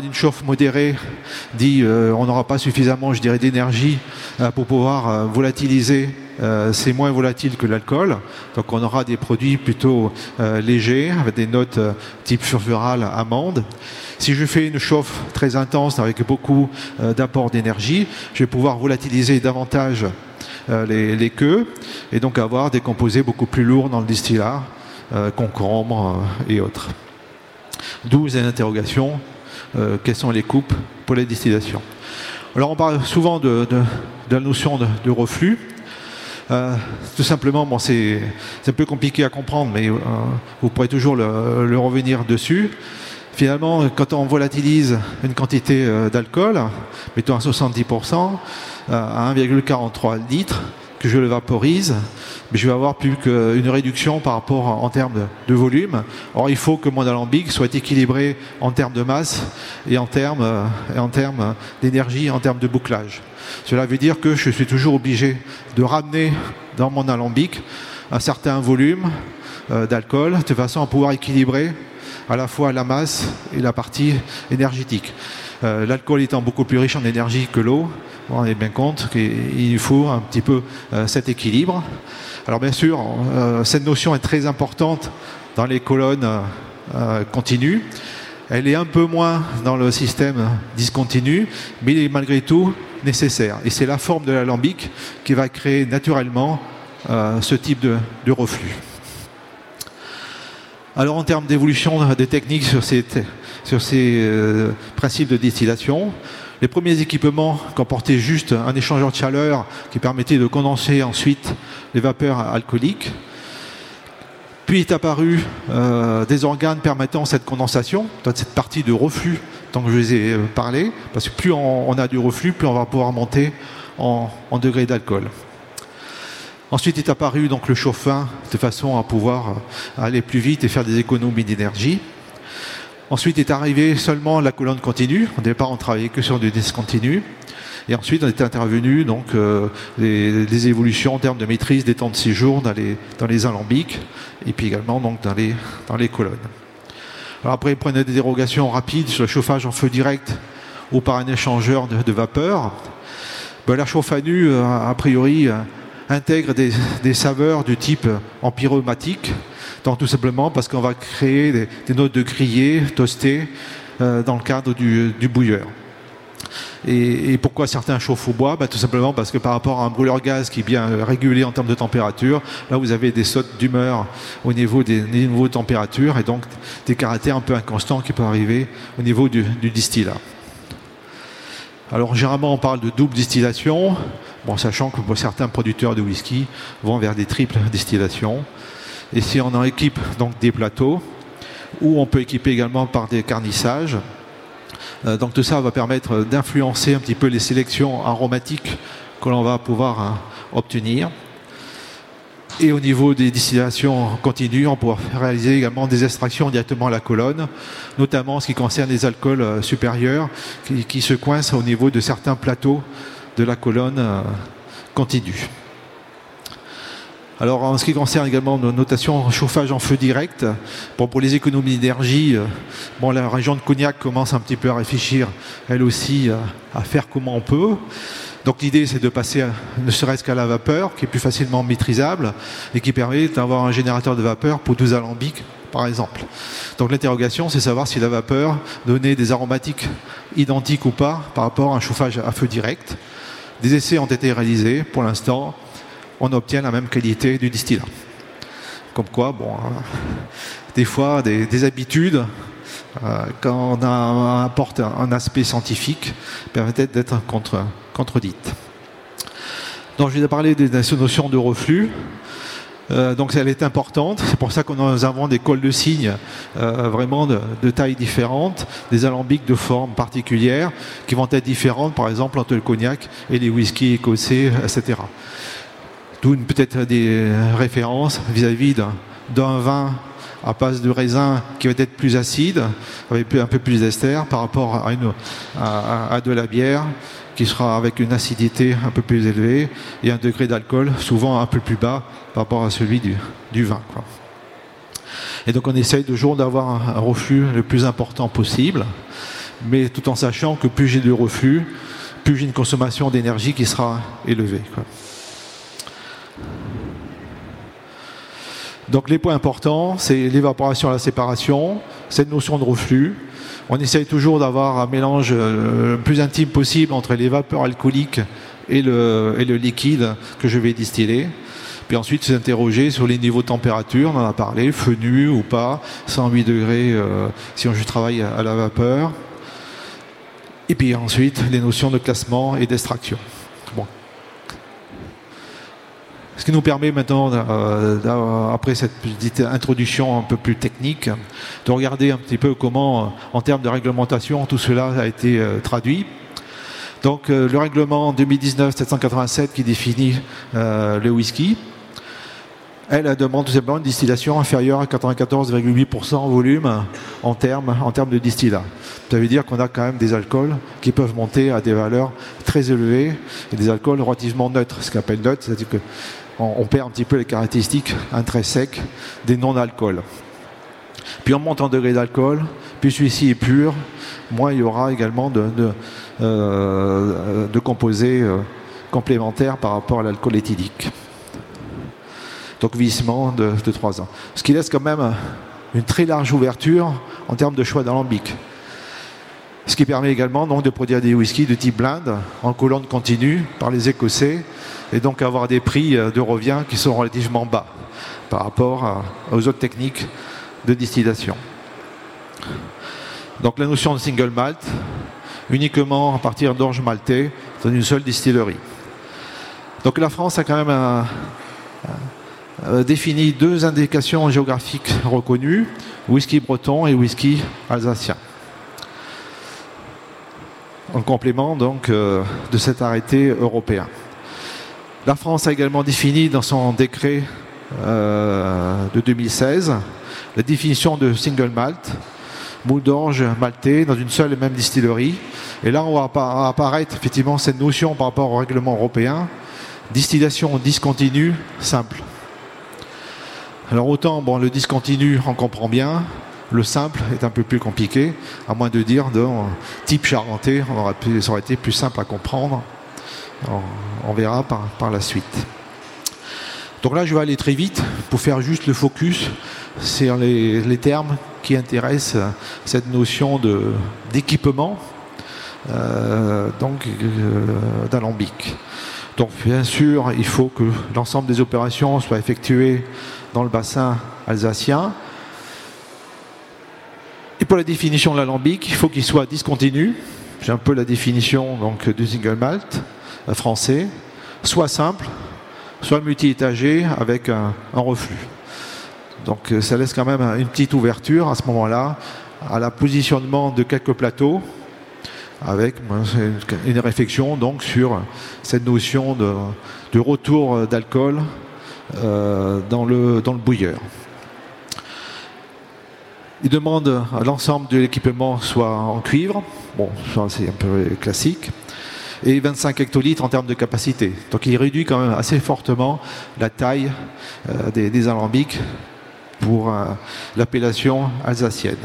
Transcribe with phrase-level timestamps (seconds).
[0.00, 0.94] d'une chauffe modérée
[1.52, 3.98] dit euh, on n'aura pas suffisamment je dirais d'énergie
[4.40, 6.08] euh, pour pouvoir euh, volatiliser
[6.72, 8.16] c'est moins volatile que l'alcool.
[8.56, 10.10] Donc on aura des produits plutôt
[10.40, 11.78] légers avec des notes
[12.24, 13.62] type furfurale amande.
[14.18, 16.68] Si je fais une chauffe très intense avec beaucoup
[17.16, 20.06] d'apport d'énergie je vais pouvoir volatiliser davantage
[20.68, 21.66] les, les, queues
[22.10, 24.62] et donc avoir des composés beaucoup plus lourds dans le distillat
[25.36, 26.88] concombre et autres.
[28.06, 29.20] 12 interrogations.
[29.20, 29.31] euh,
[30.04, 30.72] quelles sont les coupes
[31.06, 31.82] pour les distillations.
[32.54, 33.66] Alors on parle souvent de,
[34.30, 35.58] la notion de, reflux.
[36.50, 36.74] Euh,
[37.16, 38.20] tout simplement, c'est
[38.66, 39.94] un peu compliqué à comprendre, mais euh,
[40.60, 42.70] vous pourrez toujours le, revenir dessus.
[43.32, 46.60] Finalement, quand on volatilise une quantité euh, d'alcool,
[47.16, 48.32] mettons à 70%,
[48.90, 50.62] euh, à 1,43 litres,
[51.02, 51.96] que je le vaporise,
[52.52, 56.04] mais je vais avoir plus qu'une réduction par rapport en termes de, volume.
[56.32, 59.42] Or, il faut que mon alambic soit équilibré en termes de masse
[59.90, 63.20] et en termes, euh, et en termes d'énergie, en termes de bouclage.
[63.64, 65.36] Cela veut dire que je suis toujours obligé
[65.74, 66.32] de ramener
[66.76, 67.60] dans mon alambic
[68.12, 69.10] un certain volume
[69.72, 71.72] euh, d'alcool de façon à pouvoir équilibrer
[72.28, 74.14] à la fois la masse et la partie
[74.52, 75.12] énergétique.
[75.64, 77.88] Euh, L'alcool étant beaucoup plus riche en énergie que l'eau,
[78.30, 81.84] on est bien compte qu'il faut un petit peu euh, cet équilibre.
[82.46, 83.00] Alors bien sûr,
[83.32, 85.10] euh, cette notion est très importante
[85.56, 86.28] dans les colonnes
[87.30, 87.82] continues.
[88.50, 91.46] Elle est un peu moins dans le système discontinu,
[91.82, 93.58] mais il est malgré tout nécessaire.
[93.64, 94.90] Et c'est la forme de l'alambic
[95.24, 96.60] qui va créer naturellement
[97.08, 98.74] ce type de, de reflux.
[100.96, 103.04] Alors en termes d'évolution des techniques sur ces,
[103.64, 106.12] sur ces euh, principes de distillation,
[106.60, 111.54] les premiers équipements comportaient juste un échangeur de chaleur qui permettait de condenser ensuite
[111.94, 113.12] les vapeurs alcooliques.
[114.66, 119.40] Puis est apparu euh, des organes permettant cette condensation, cette partie de reflux
[119.72, 122.74] tant je vous ai euh, parlé, parce que plus on, a du reflux, plus on
[122.74, 123.52] va pouvoir monter
[123.98, 125.24] en, en degré d'alcool.
[126.70, 129.56] Ensuite est apparu donc le chauffin de façon à pouvoir
[129.98, 132.00] aller plus vite et faire des économies d'énergie.
[133.12, 135.28] Ensuite est arrivé seulement la colonne continue.
[135.36, 137.22] Au départ, on travaillait que sur du discontinu.
[137.86, 139.68] Et ensuite, on était intervenu donc euh,
[140.00, 144.00] évolutions en termes de maîtrise des temps de séjour dans les, dans les alambics
[144.46, 145.54] et puis également donc dans les,
[145.88, 146.38] dans les colonnes.
[147.44, 150.34] Alors après, il prenait des dérogations rapides sur le chauffage en feu direct
[150.90, 152.72] ou par un échangeur de, vapeur.
[153.66, 155.58] Ben, la chauffe à nu, euh, a priori, euh,
[156.08, 158.08] intègre des, des saveurs du type
[158.40, 159.34] empyromatique,
[159.84, 163.48] donc tout simplement parce qu'on va créer des, notes de grillé, toasté,
[164.00, 165.66] euh, dans le cadre du, bouilleur.
[166.86, 168.56] Et, pourquoi certains chauffent au bois?
[168.56, 171.44] Bah, Tout simplement parce que par rapport à un brûleur gaz qui est bien régulé
[171.44, 174.06] en termes de température, là vous avez des sautes d'humeur
[174.44, 176.42] au niveau des, des niveaux de température et donc
[176.86, 180.16] des caractères un peu inconstants qui peuvent arriver au niveau du, distillat.
[181.90, 183.96] Alors généralement on parle de double distillation,
[184.46, 186.46] bon, sachant que certains producteurs de whisky
[186.82, 188.44] vont vers des triples distillations.
[189.14, 191.02] Et si on en équipe donc des plateaux,
[191.80, 193.98] ou on peut équiper également par des carnissages,
[195.06, 198.78] euh, donc tout ça va permettre d'influencer un petit peu les sélections aromatiques
[199.20, 200.18] que l'on va pouvoir hein,
[200.52, 201.10] obtenir.
[202.60, 207.00] Et au niveau des distillations continues, on pourra réaliser également des extractions directement à la
[207.00, 207.48] colonne,
[207.98, 210.28] notamment en ce qui concerne les alcools euh, supérieurs
[210.88, 212.82] qui, se coincent au niveau de certains plateaux
[213.36, 214.20] de la colonne euh,
[214.94, 215.48] continue.
[217.42, 220.46] Alors en ce qui concerne également nos notations chauffage en feu direct,
[220.96, 225.26] pour les économies d'énergie, euh, la région de Cognac commence un petit peu à réfléchir
[225.68, 226.36] elle aussi euh,
[226.72, 227.74] à faire comment on peut.
[228.44, 229.48] Donc l'idée c'est de passer à,
[229.84, 232.32] ne serait-ce qu'à la vapeur qui est plus facilement maîtrisable
[232.76, 235.42] et qui permet d'avoir un générateur de vapeur pour 12 alambics
[235.72, 236.24] par exemple.
[236.78, 239.88] Donc l'interrogation c'est savoir si la vapeur donnait des aromatiques
[240.36, 242.96] identiques ou pas par rapport à un chauffage à feu direct.
[243.62, 245.56] Des essais ont été réalisés pour l'instant
[246.22, 247.84] on obtient la même qualité du distillat.
[248.94, 249.82] Comme quoi, bon, hein,
[250.76, 252.24] des fois, des, des habitudes,
[253.02, 256.14] euh, quand on apporte un, aspect scientifique,
[256.52, 258.54] permettent d'être contre, contredites.
[259.98, 261.90] Donc, je vais parler des, des notions de reflux.
[262.90, 266.14] Euh, donc elle est importante, c'est pour ça que nous avons des cols de cygne
[266.58, 270.72] euh, vraiment de, tailles différentes, des alambics de forme particulière
[271.06, 274.98] qui vont être différentes par exemple entre le cognac et les whisky écossais, etc.
[276.22, 278.84] D'où peut-être des références vis-à-vis -vis
[279.34, 279.94] d'un vin
[280.44, 282.62] à base de raisin qui va être plus acide,
[283.10, 285.12] avec un peu plus d'ester par rapport à, une,
[285.58, 286.84] à, à de la bière
[287.36, 289.68] qui sera avec une acidité un peu plus élevée
[290.02, 292.02] et un degré d'alcool souvent un peu plus bas
[292.34, 293.16] par rapport à celui du,
[293.52, 293.80] du vin.
[293.92, 294.04] Quoi.
[295.46, 298.84] Et donc on essaye toujours d'avoir un, un reflux le plus important possible.
[299.68, 301.64] mais tout en sachant que plus j'ai de reflux,
[302.24, 304.62] plus j'ai une consommation d'énergie qui sera élevée.
[308.92, 311.80] Donc les points importants, c'est l'évaporation et la séparation,
[312.10, 313.16] cette notion de reflux.
[313.70, 318.20] On essaye toujours d'avoir un mélange euh, le plus intime possible entre les vapeurs alcooliques
[318.68, 321.28] et le, liquide que je vais distiller.
[321.88, 324.98] Puis ensuite s'interroger sur les niveaux de température, on en a parlé, feu
[325.30, 329.12] ou pas, 108 degrés euh, si on travaille à la vapeur.
[330.68, 333.16] Et puis ensuite les notions de classement et d'extraction.
[336.36, 341.10] Ce qui nous permet maintenant, euh, après cette petite introduction un peu plus technique,
[341.66, 345.38] de regarder un petit peu comment, euh, en termes de réglementation, tout cela a été
[345.38, 346.06] euh, traduit.
[347.02, 350.20] Donc le règlement 2019-787 qui définit
[350.54, 351.56] le whisky,
[352.88, 356.84] elle demande tout simplement une distillation inférieure à 94,8% en volume
[357.24, 358.62] en termes, en termes de distillat.
[359.10, 362.12] Ça veut dire qu'on a quand même des alcools qui peuvent monter à des valeurs
[362.44, 363.14] très élevées
[363.52, 365.78] et des alcools relativement neutres, ce qu'on appelle neutre, c'est-à-dire que
[366.38, 368.80] on, perd un petit peu les caractéristiques intrinsèques
[369.26, 370.02] des non-alcools.
[371.24, 372.42] Puis on monte en degré d'alcool,
[372.80, 373.74] plus celui-ci est pur,
[374.30, 375.72] moins il y aura également de,
[376.20, 378.38] euh, composés euh,
[378.90, 380.90] complémentaires par rapport à l'alcool éthylique.
[382.60, 384.08] Donc vieillissement de, de 3 ans.
[384.34, 385.14] Ce qui laisse quand même
[385.74, 386.94] une très large ouverture
[387.28, 388.34] en termes de choix d'alambic.
[389.72, 393.70] Ce qui permet également de produire des whiskies de type blind en colonne continue par
[393.70, 394.44] les Écossais
[394.92, 397.64] et donc avoir des prix euh, de revient qui sont relativement bas
[398.28, 400.06] par rapport aux autres techniques
[400.66, 401.34] de distillation.
[403.42, 404.62] Donc la notion de single malt,
[405.48, 407.32] uniquement à partir d'orge maltais
[407.64, 408.58] dans une seule distillerie.
[409.84, 411.02] Donc la France a quand même euh,
[412.66, 415.66] euh, défini deux indications géographiques reconnues,
[416.10, 418.16] whisky breton et whisky alsacien.
[420.94, 423.86] En complément donc de cet arrêté européen.
[425.04, 427.24] La France a également défini dans son décret
[427.80, 429.72] euh, de 2016
[430.36, 431.90] la définition de single malt,
[432.64, 435.16] moule d'orge maltais dans une seule et même distillerie.
[435.64, 439.28] Et là, on va apparaître effectivement cette notion par rapport au règlement européen,
[439.92, 442.02] distillation discontinue simple.
[443.70, 446.04] Alors autant, le discontinu, on comprend bien,
[446.52, 448.14] le simple est un peu plus compliqué,
[448.48, 449.26] à moins de dire de
[449.86, 450.62] type charentais,
[451.20, 452.62] ça aurait été plus simple à comprendre.
[454.06, 455.46] On, verra par, la suite.
[456.82, 459.30] Donc là, je vais aller très vite pour faire juste le focus
[459.80, 462.22] sur les, termes qui intéressent
[462.64, 463.40] cette notion
[464.12, 464.78] d'équipement,
[465.70, 468.56] euh, donc euh, d'alambic.
[469.16, 470.64] Donc bien sûr, il faut que
[470.94, 472.84] l'ensemble des opérations soient effectuées
[473.34, 474.92] dans le bassin alsacien.
[477.52, 479.94] Pour la définition de l'alambic, il faut qu'il soit discontinu.
[480.40, 482.80] J'ai un peu la définition donc, du single malt
[483.34, 483.88] français,
[484.42, 485.04] soit simple,
[485.82, 488.16] soit multi-étagé avec un, reflux.
[489.26, 491.98] Donc euh, ça laisse quand même une petite ouverture à ce moment-là
[492.48, 494.40] à la positionnement de quelques plateaux
[495.42, 495.74] avec
[496.64, 498.00] une réflexion donc sur
[498.42, 501.20] cette notion de, retour d'alcool
[501.96, 503.78] euh, dans, le, dans le bouilleur.
[506.44, 509.44] Il demande à l'ensemble de l'équipement soit en cuivre,
[509.78, 509.90] bon
[510.28, 511.50] c'est un peu classique,
[512.24, 514.12] et 25 hectolitres en termes de capacité.
[514.32, 516.00] Donc il réduit quand même assez fortement
[516.40, 516.90] la taille
[517.48, 518.58] euh, des, alambics
[519.38, 519.84] pour euh,
[520.36, 521.76] l'appellation alsacienne.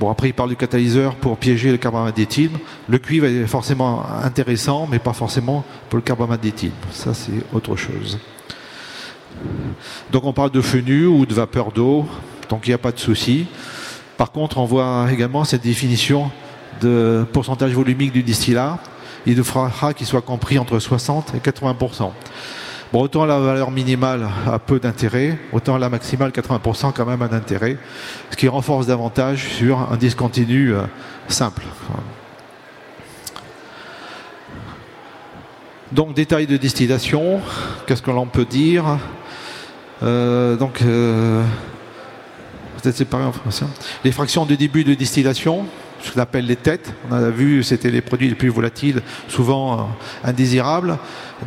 [0.00, 2.50] Bon, après, il parle du catalyseur pour piéger le carbamate d'éthyle.
[2.86, 6.72] Le cuivre est forcément intéressant, mais pas forcément pour le carbamate d'éthyle.
[6.90, 8.18] Ça, c'est autre chose.
[10.12, 12.06] Donc, on parle de feu nu ou de vapeur d'eau,
[12.48, 13.46] donc il n'y a pas de souci.
[14.16, 16.30] Par contre, on voit également cette définition
[16.80, 18.78] de pourcentage volumique du distillat,
[19.26, 21.76] il faudra qu'il soit compris entre 60 et 80
[22.92, 27.32] Bon, autant la valeur minimale a peu d'intérêt, autant la maximale 80% quand même un
[27.32, 27.76] intérêt,
[28.30, 30.82] ce qui renforce davantage sur un discontinu euh,
[31.26, 31.62] simple.
[35.90, 37.40] Donc détail de distillation,
[37.86, 38.84] qu'est-ce que l'on peut dire?
[40.04, 41.42] Euh, Donc euh,
[44.04, 45.66] Les fractions de début de distillation,
[46.02, 46.92] ce qu'on appelle les têtes.
[47.10, 49.82] On a vu, c'était les produits les plus volatiles, souvent euh,
[50.24, 50.98] indésirables.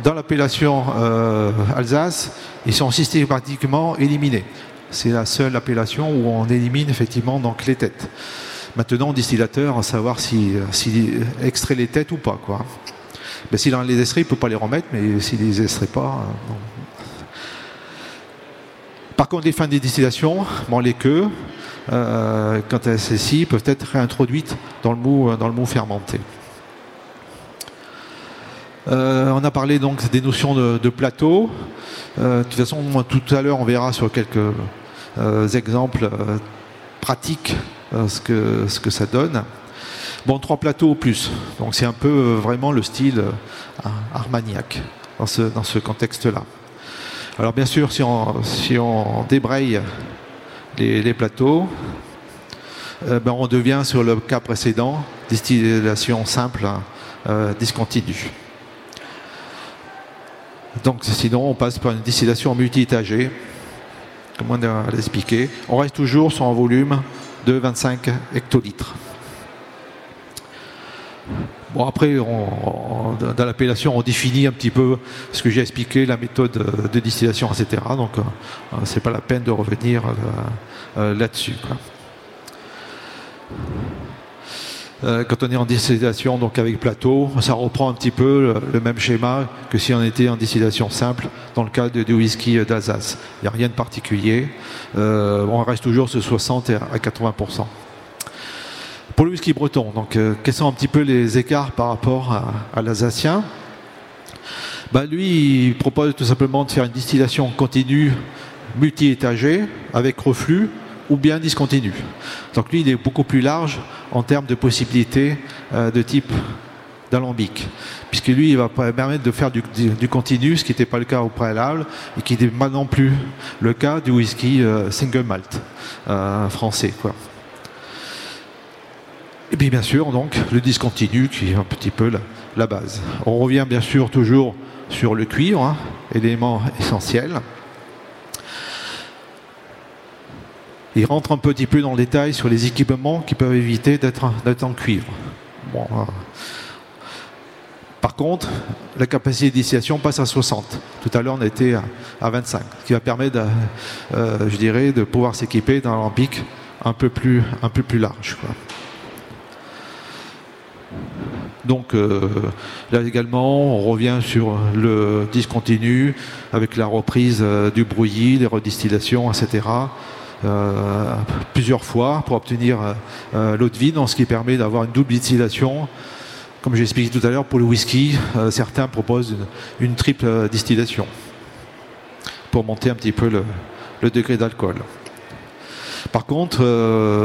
[0.02, 2.32] Dans l'appellation euh, Alsace,
[2.66, 4.44] ils sont systématiquement éliminés.
[4.90, 8.08] C'est la seule appellation où on élimine effectivement donc les têtes.
[8.76, 11.10] Maintenant, distillateur, à savoir s'il si,
[11.42, 12.38] extrait les têtes ou pas.
[12.44, 12.64] Quoi.
[13.54, 16.24] S'il en les extrait, il ne peut pas les remettre, mais s'il les extrait pas.
[16.24, 16.52] Euh,
[19.20, 20.46] Par contre, les fins de distillation,
[20.82, 21.28] les queues,
[21.90, 26.18] quand celles-ci peuvent être réintroduites dans le mou, dans le mou fermenté.
[28.86, 31.50] on a parlé donc des notions de, plateau.
[32.16, 34.54] de toute façon, tout à l'heure, on verra sur quelques
[35.52, 36.08] exemples
[37.02, 37.54] pratiques
[37.92, 39.44] ce, que, ce que ça donne.
[40.24, 41.30] Bon, trois plateaux au plus.
[41.58, 44.82] Donc c'est un peu euh, vraiment le style euh, armagnac
[45.18, 46.42] dans ce, dans ce contexte-là.
[47.40, 49.80] Alors bien sûr, si on, débraye
[50.76, 51.66] les, plateaux,
[53.08, 56.68] euh, ben, on devient sur le cas précédent, distillation simple
[57.58, 58.28] discontinue.
[60.84, 63.30] Donc sinon, on passe par une distillation multi-étagée,
[64.36, 65.48] comme on a expliqué.
[65.70, 67.00] On reste toujours sur un volume
[67.46, 68.00] de 25
[68.34, 68.94] hectolitres.
[71.74, 74.98] Bon, après, dans l'appellation, on définit un petit peu
[75.32, 77.82] ce que j'ai expliqué, la méthode de distillation, etc.
[77.96, 80.12] Donc, ce euh, c'est pas la peine de revenir euh,
[80.98, 81.54] euh, là-dessus.
[85.02, 88.98] quand on est en distillation, donc avec plateau, ça reprend un petit peu le, même
[88.98, 93.16] schéma que si on était en distillation simple dans le cas du whisky d'Alsace.
[93.40, 94.48] Il n'y a rien de particulier.
[94.96, 97.32] on reste toujours sur 60 à 80
[99.16, 102.32] pour le whisky breton, donc euh, quels sont un petit peu les écarts par rapport
[102.74, 103.44] à, l'alsacien?
[104.92, 108.12] Bah, Lui, il propose tout simplement de faire une distillation continue
[108.78, 110.70] multi-étagée avec reflux
[111.08, 111.94] ou bien discontinue.
[112.54, 113.80] Donc lui, il est beaucoup plus large
[114.12, 115.36] en termes de possibilités
[115.74, 116.32] euh, de type
[117.10, 117.66] d'alambic,
[118.08, 119.62] puisque lui, il va permettre de faire du,
[120.08, 121.84] continu, ce qui n'était pas le cas au préalable,
[122.16, 123.12] et qui n'est non plus
[123.60, 125.60] le cas du whisky euh, single malt
[126.50, 126.92] français.
[129.52, 132.10] Et puis bien sûr, donc, le discontinu qui est un petit peu
[132.56, 133.02] la, base.
[133.26, 134.54] On revient bien sûr toujours
[134.88, 135.76] sur le cuivre, hein,
[136.14, 137.40] élément essentiel.
[140.94, 144.24] Il rentre un petit peu dans le détail sur les équipements qui peuvent éviter d'être
[144.62, 145.06] en cuivre.
[145.74, 146.04] Euh,
[148.00, 148.48] par contre,
[148.98, 150.80] la capacité d'initiation passe à 60.
[151.02, 151.74] Tout à l'heure, on était
[152.20, 153.40] à, 25, ce qui va permettre,
[154.14, 156.44] euh, je dirais, de pouvoir s'équiper d'un lampic
[156.84, 158.36] un peu plus, un peu plus large.
[161.64, 162.28] Donc euh,
[162.90, 166.14] là également, on revient sur le discontinu
[166.52, 169.66] avec la reprise euh, du brouillis, les redistillations, etc.
[170.44, 171.14] Euh,
[171.52, 172.78] plusieurs fois pour obtenir
[173.34, 175.88] l'eau de vide, ce qui permet d'avoir une double distillation.
[176.62, 178.14] Comme j'ai expliqué tout à l'heure, pour le whisky,
[178.50, 179.34] certains proposent
[179.80, 181.06] une, triple distillation
[182.50, 184.76] pour monter un petit peu le, degré d'alcool.
[186.12, 186.60] Par contre,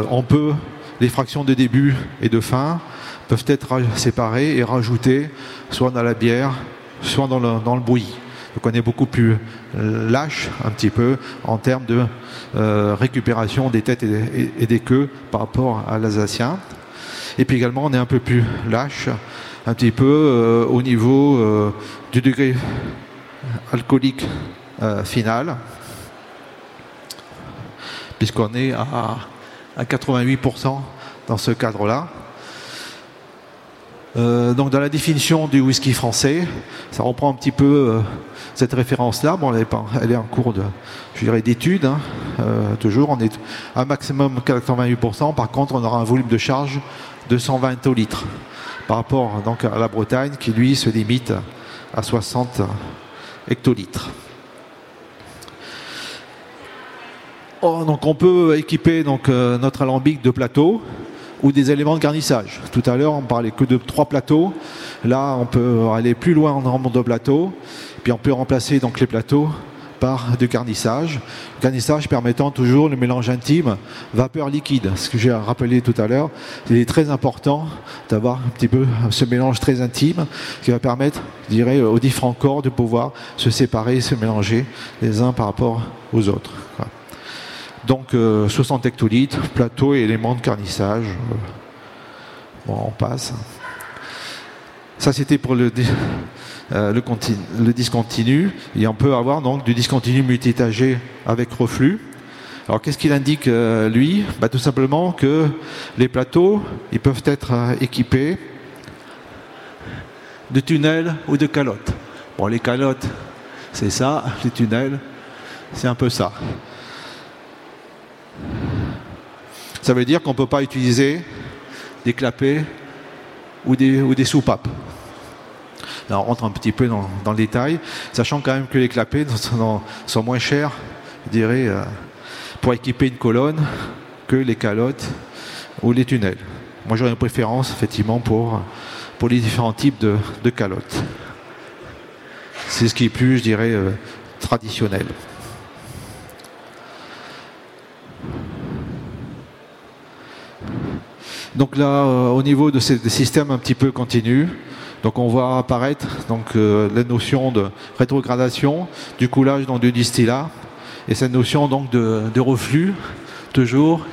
[0.09, 0.53] on peut,
[1.01, 2.79] les fractions de début et de fin,
[3.27, 5.29] peuvent être séparés et rajoutés
[5.69, 6.53] soit dans la bière,
[7.01, 7.81] soit dans le, dans le.
[7.81, 9.37] Donc on est beaucoup plus
[9.77, 12.05] euh, lâche un petit peu en termes de
[12.55, 16.57] euh, récupération des têtes et des, queues par rapport à l'Alsacien.
[17.37, 19.09] Et puis également on est un peu plus lâche
[19.67, 21.73] un petit peu euh, au niveau
[22.11, 22.55] du degré
[23.73, 24.25] alcoolique
[25.03, 25.57] final,
[28.17, 29.17] puisqu'on est à
[29.77, 30.79] 88%
[31.27, 32.07] dans ce cadre-là.
[34.17, 36.47] Euh, donc dans la définition du whisky français,
[36.91, 38.01] ça reprend un petit peu euh,
[38.53, 39.35] cette référence-là.
[39.35, 40.53] Bon, elle est, en cours
[41.15, 41.85] je dirais, d'étude.
[41.85, 41.99] Hein.
[42.39, 43.37] Euh, toujours, on est
[43.75, 45.35] à maximum 88%.
[45.35, 46.79] Par contre, on aura un volume de charge
[47.29, 48.23] de 120 hectolitres
[48.87, 51.33] par rapport donc à la Bretagne qui lui se limite
[51.93, 52.61] à 60
[53.49, 54.11] hectolitres.
[57.61, 60.83] Donc on peut équiper notre alambic de plateau
[61.43, 62.61] ou des éléments de garnissage.
[62.71, 64.53] Tout à l'heure, on parlait que de trois plateaux.
[65.03, 67.53] Là, on peut aller plus loin en nombre de plateaux.
[68.03, 69.49] Puis on peut remplacer donc les plateaux
[69.99, 71.19] par du garnissage.
[71.61, 73.77] Garnissage permettant toujours le mélange intime
[74.13, 74.91] vapeur liquide.
[74.95, 76.29] Ce que j'ai rappelé tout à l'heure,
[76.69, 77.67] il est très important
[78.09, 80.25] d'avoir un petit peu ce mélange très intime
[80.61, 84.65] qui va permettre, je aux différents corps de pouvoir se séparer, se mélanger
[85.01, 85.81] les uns par rapport
[86.13, 86.51] aux autres.
[87.87, 91.05] Donc 60 euh, hectolitres, plateau et éléments de carnissage.
[91.05, 91.35] Euh,
[92.65, 93.33] bon, on passe.
[94.97, 95.71] Ça, c'était pour le,
[96.73, 98.51] euh, le, discontinu.
[98.75, 101.99] Et on peut avoir donc du discontinu multi-étagé avec reflux.
[102.67, 104.23] Alors, qu'est-ce qu'il indique, lui?
[104.39, 105.47] Bah, Tout simplement que
[105.99, 108.39] les plateaux, ils peuvent être équipés
[110.49, 111.93] de tunnels ou de calottes.
[112.39, 113.05] Bon, les calottes,
[113.71, 114.23] c'est ça.
[114.43, 114.99] Les tunnels,
[115.73, 116.31] c'est un peu ça.
[119.81, 121.21] Ça veut dire qu'on ne peut pas utiliser
[122.03, 122.63] des clapets
[123.65, 124.67] ou des, ou des soupapes.
[126.09, 127.79] On rentre un petit peu dans, le détail,
[128.13, 129.25] sachant quand même que les clapets
[130.05, 130.71] sont, moins chers,
[131.25, 131.83] je dirais, euh,
[132.61, 133.61] pour équiper une colonne
[134.27, 135.05] que les calottes
[135.81, 136.37] ou les tunnels.
[136.87, 138.61] Moi j'aurais une préférence effectivement pour,
[139.17, 141.03] pour les différents types de, calottes.
[142.67, 143.91] C'est ce qui est plus, je dirais, euh,
[144.39, 145.05] traditionnel.
[151.55, 154.49] Donc là, euh, au niveau de ces systèmes un petit peu continus,
[155.03, 158.87] donc on voit apparaître donc, euh, la notion de rétrogradation,
[159.19, 160.49] du coulage dans du distillat,
[161.07, 162.93] et cette notion donc de, reflux,
[163.53, 164.05] toujours,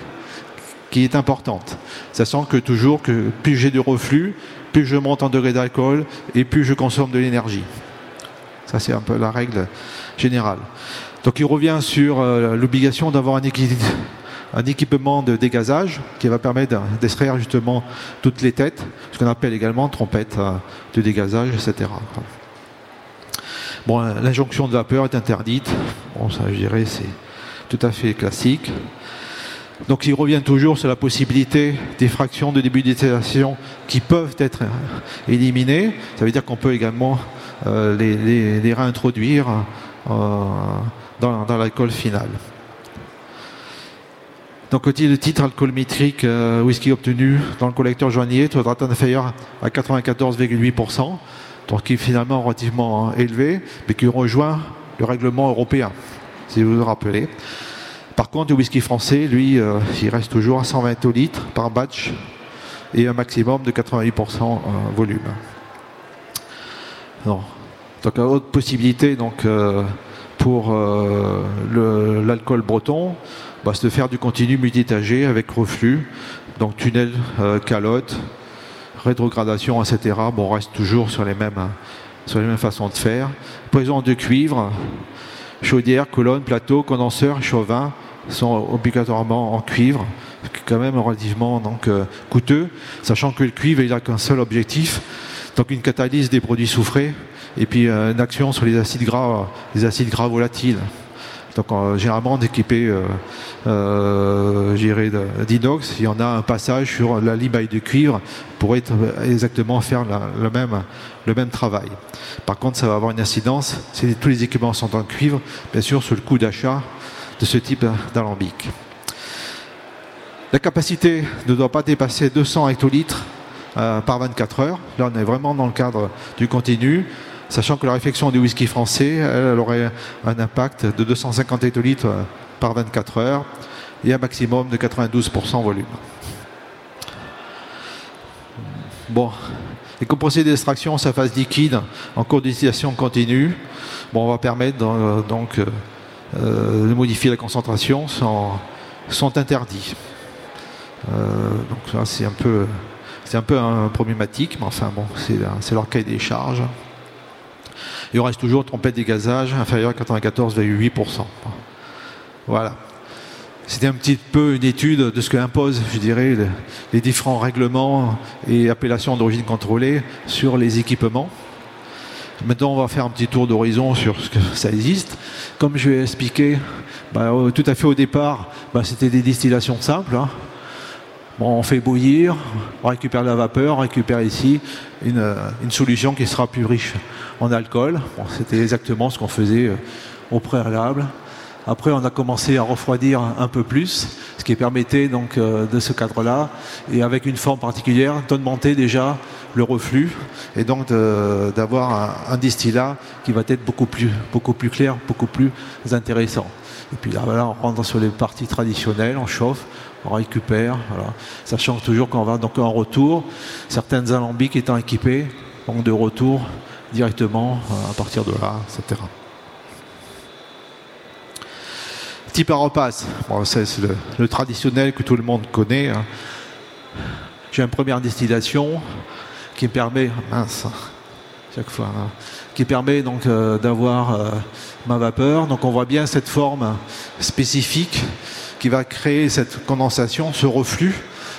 [0.90, 1.78] qui est importante.
[2.12, 4.36] Sachant que toujours que plus j'ai de reflux,
[4.72, 6.04] plus je monte en degré d'alcool
[6.34, 7.64] et plus je consomme de l'énergie.
[8.66, 9.66] Ça c'est un peu la règle
[10.16, 10.58] générale.
[11.24, 17.38] Donc il revient sur euh, l'obligation d'avoir un équipement de dégazage qui va permettre d'extraire
[17.38, 17.84] justement
[18.22, 20.52] toutes les têtes, ce qu'on appelle également trompette euh,
[20.94, 21.90] de dégazage, etc.
[23.86, 25.68] Bon, l'injonction de vapeur est interdite.
[26.16, 27.08] Bon, ça, je dirais, c'est
[27.68, 28.70] tout à fait classique.
[29.88, 33.56] Donc, il revient toujours sur la possibilité des fractions de début d'installation
[33.88, 34.60] qui peuvent être
[35.28, 35.92] éliminées.
[36.16, 37.18] Ça veut dire qu'on peut également
[37.66, 39.46] euh, les, réintroduire
[40.10, 40.44] euh,
[41.22, 42.28] dans l'alcool final.
[44.72, 49.68] Donc le titre alcoolmétrique euh, whisky obtenu dans le collecteur joignier doit être inférieur à
[49.68, 51.18] 94,8%,
[51.68, 54.60] donc qui est finalement relativement hein, élevé, mais qui rejoint
[54.98, 55.92] le règlement européen,
[56.48, 57.28] si vous vous rappelez.
[58.16, 62.10] Par contre, le whisky français, lui, euh, il reste toujours à 120 litres par batch
[62.94, 64.56] et un maximum de 88% euh,
[64.96, 65.18] volume.
[67.26, 69.44] Donc, autre possibilité donc,
[70.42, 70.74] pour
[71.72, 73.14] l'alcool breton,
[73.64, 76.08] bah, c'est de faire du continu multi-étagé avec reflux,
[76.58, 78.18] donc tunnel, euh, calotte,
[79.04, 80.16] rétrogradation, etc.
[80.34, 81.68] Bon, on reste toujours sur les mêmes,
[82.26, 83.30] sur les mêmes façons de faire.
[83.70, 84.72] Présence de cuivre,
[85.62, 87.92] chaudière, colonne, plateau, condenseur, chauvin
[88.28, 90.04] sont obligatoirement en cuivre,
[90.66, 92.68] quand même relativement euh, coûteux,
[93.04, 95.02] sachant que le cuivre il n'a qu'un seul objectif,
[95.56, 97.14] donc une catalyse des produits soufrés
[97.56, 100.78] et puis euh, une action sur les acides gras, les acides gras volatiles.
[101.56, 103.02] Donc euh, généralement d'équiper euh,
[103.66, 108.20] euh d'inox, il y en a un passage sur la limaille de cuivre
[108.58, 108.92] pour être
[109.24, 110.04] exactement faire
[110.40, 110.82] le, même,
[111.26, 111.88] le même travail.
[112.46, 115.40] Par contre, ça va avoir une incidence, si tous les équipements sont en cuivre,
[115.72, 116.82] bien sûr, sur le coût d'achat
[117.38, 118.70] de ce type d'alambic.
[120.52, 123.24] La capacité ne doit pas dépasser 200 hectolitres
[123.76, 124.78] euh, par 24 heures.
[124.98, 127.06] Là, on est vraiment dans le cadre du continu
[127.52, 129.92] sachant que la réflexion du whisky français, elle, aurait
[130.24, 132.06] un impact de 250 hectolitres
[132.58, 133.44] par 24 heures
[134.04, 135.84] et un maximum de 92% volume.
[139.10, 139.30] Bon,
[140.00, 141.80] et comme procédé d'extraction sa phase liquide
[142.16, 143.54] en cours d'utilisation continue,
[144.14, 144.78] bon, on va permettre
[145.28, 149.94] donc euh, de modifier la concentration sont interdits.
[151.12, 152.66] Euh, donc ça c'est un peu
[153.24, 156.62] c'est un peu un problématique, mais enfin bon, c'est leur cahier des charges.
[158.14, 161.24] Il reste toujours trompette dégazage inférieur à 94,8%.
[162.46, 162.76] Voilà.
[163.66, 166.36] C'était un petit peu une étude de ce que impose, je dirais,
[166.92, 171.30] les différents règlements et appellations d'origine contrôlée sur les équipements.
[172.44, 175.16] Maintenant, on va faire un petit tour d'horizon sur ce que ça existe.
[175.58, 176.58] Comme je vais expliquer,
[177.12, 180.16] bah, tout à fait au départ, bah, c'était des distillations simples.
[180.16, 180.28] Hein.
[181.40, 182.36] On fait bouillir,
[182.82, 184.60] on récupère la vapeur, on récupère ici
[185.04, 186.94] une, une solution qui sera plus riche
[187.40, 188.00] en alcool.
[188.36, 189.76] C'était exactement ce qu'on faisait euh,
[190.30, 191.06] au préalable.
[191.66, 195.78] Après, on a commencé à refroidir un peu plus, ce qui permettait donc euh, de
[195.78, 196.50] ce cadre-là,
[196.92, 199.16] et avec une forme particulière, d'augmenter déjà
[199.54, 200.10] le reflux,
[200.56, 205.52] et donc d'avoir un, distillat qui va être beaucoup plus, beaucoup plus clair, beaucoup plus
[205.92, 206.46] intéressant.
[206.92, 209.64] Et puis là, on rentre sur les parties traditionnelles, on chauffe,
[210.04, 210.76] on récupère,
[211.44, 213.24] sachant toujours qu'on va donc en retour,
[213.68, 215.26] certaines alambics étant équipées,
[215.66, 216.40] donc de retour
[216.92, 219.00] directement euh, à partir de là, etc.
[222.32, 223.06] Type à repasse,
[223.44, 223.66] c'est
[224.18, 225.90] le, traditionnel que tout le monde connaît.
[225.90, 226.04] Hein.
[227.50, 228.80] J'ai une première distillation
[229.54, 230.66] qui permet, mince,
[231.54, 232.08] chaque fois, hein,
[232.54, 234.30] qui permet donc euh, d'avoir euh,
[234.86, 235.46] ma vapeur.
[235.46, 236.74] Donc on voit bien cette forme
[237.20, 238.02] spécifique
[238.62, 240.94] qui va créer cette condensation, ce reflux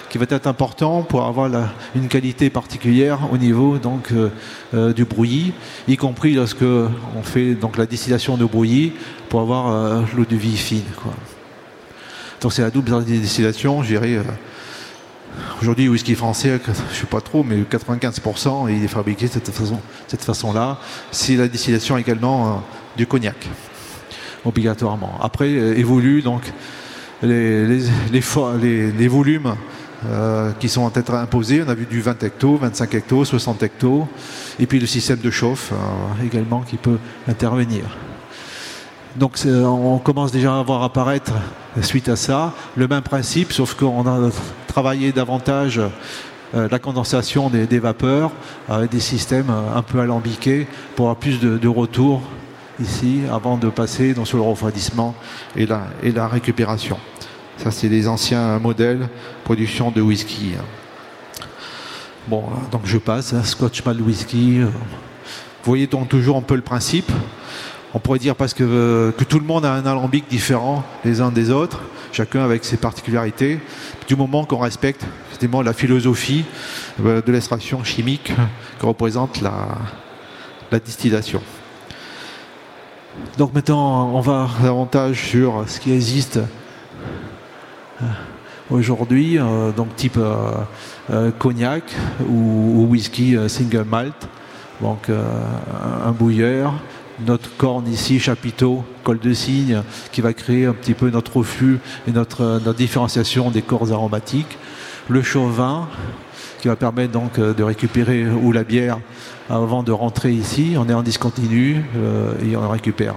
[0.10, 1.50] qui va être important pour avoir
[1.96, 4.30] une qualité particulière au niveau donc, euh,
[4.74, 5.54] euh, du brouillis,
[5.88, 8.92] y compris lorsque on fait donc, la distillation de brouillis
[9.30, 10.84] pour avoir euh, l'eau de vie fine.
[12.42, 14.20] Donc c'est la double distillation, je dirais.
[15.62, 19.32] Aujourd'hui, le whisky français, je ne sais pas trop, mais 95%, il est fabriqué de
[20.08, 20.78] cette façon-là.
[21.10, 22.62] C'est la distillation également
[22.98, 23.48] du cognac,
[24.44, 25.18] obligatoirement.
[25.22, 26.52] Après, évolue donc
[27.24, 29.56] les, volumes
[30.06, 31.64] euh, qui sont en être imposés.
[31.66, 34.08] On a vu du 20 hectos, 25 hectos, 60 hectos,
[34.60, 37.86] et puis le système de chauffe euh, également qui peut intervenir.
[39.16, 41.34] Donc on commence déjà à voir apparaître,
[41.82, 44.32] suite à ça, le même principe, sauf qu'on a
[44.68, 45.80] travaillé davantage
[46.56, 48.32] euh, la condensation des, vapeurs
[48.68, 52.22] avec des systèmes un peu alambiqués pour avoir plus de, retour
[52.80, 55.16] ici avant de passer sur le refroidissement
[55.56, 56.98] et la, récupération.
[57.58, 59.08] Ça, c'est les anciens modèles
[59.44, 60.54] production de whisky.
[62.28, 64.60] Bon, donc je passe, Scotch Malt Whisky.
[64.62, 64.70] Vous
[65.64, 67.12] voyez donc toujours un peu le principe.
[67.94, 71.22] On pourrait dire parce que, euh, que tout le monde a un alambic différent les
[71.22, 73.60] uns des autres, chacun avec ses particularités,
[74.08, 75.06] du moment qu'on respecte
[75.64, 76.46] la philosophie
[77.04, 78.32] euh, de l'extraction chimique
[78.80, 81.42] que représente la, distillation.
[83.38, 86.40] Donc maintenant, on va davantage sur ce qui existe
[88.70, 90.20] aujourd'hui, euh, donc type
[91.38, 91.84] cognac
[92.28, 94.28] ou, whisky single malt,
[94.82, 96.74] donc un bouilleur,
[97.26, 101.80] notre corne ici, chapiteau, col de cygne, qui va créer un petit peu notre reflux
[102.08, 104.58] et notre différenciation des corps aromatiques.
[105.10, 105.88] Le chauvin
[106.64, 108.98] qui va permettre donc euh, de récupérer ou la bière
[109.50, 110.76] avant de rentrer ici.
[110.78, 113.16] On est en discontinu euh, et on récupère.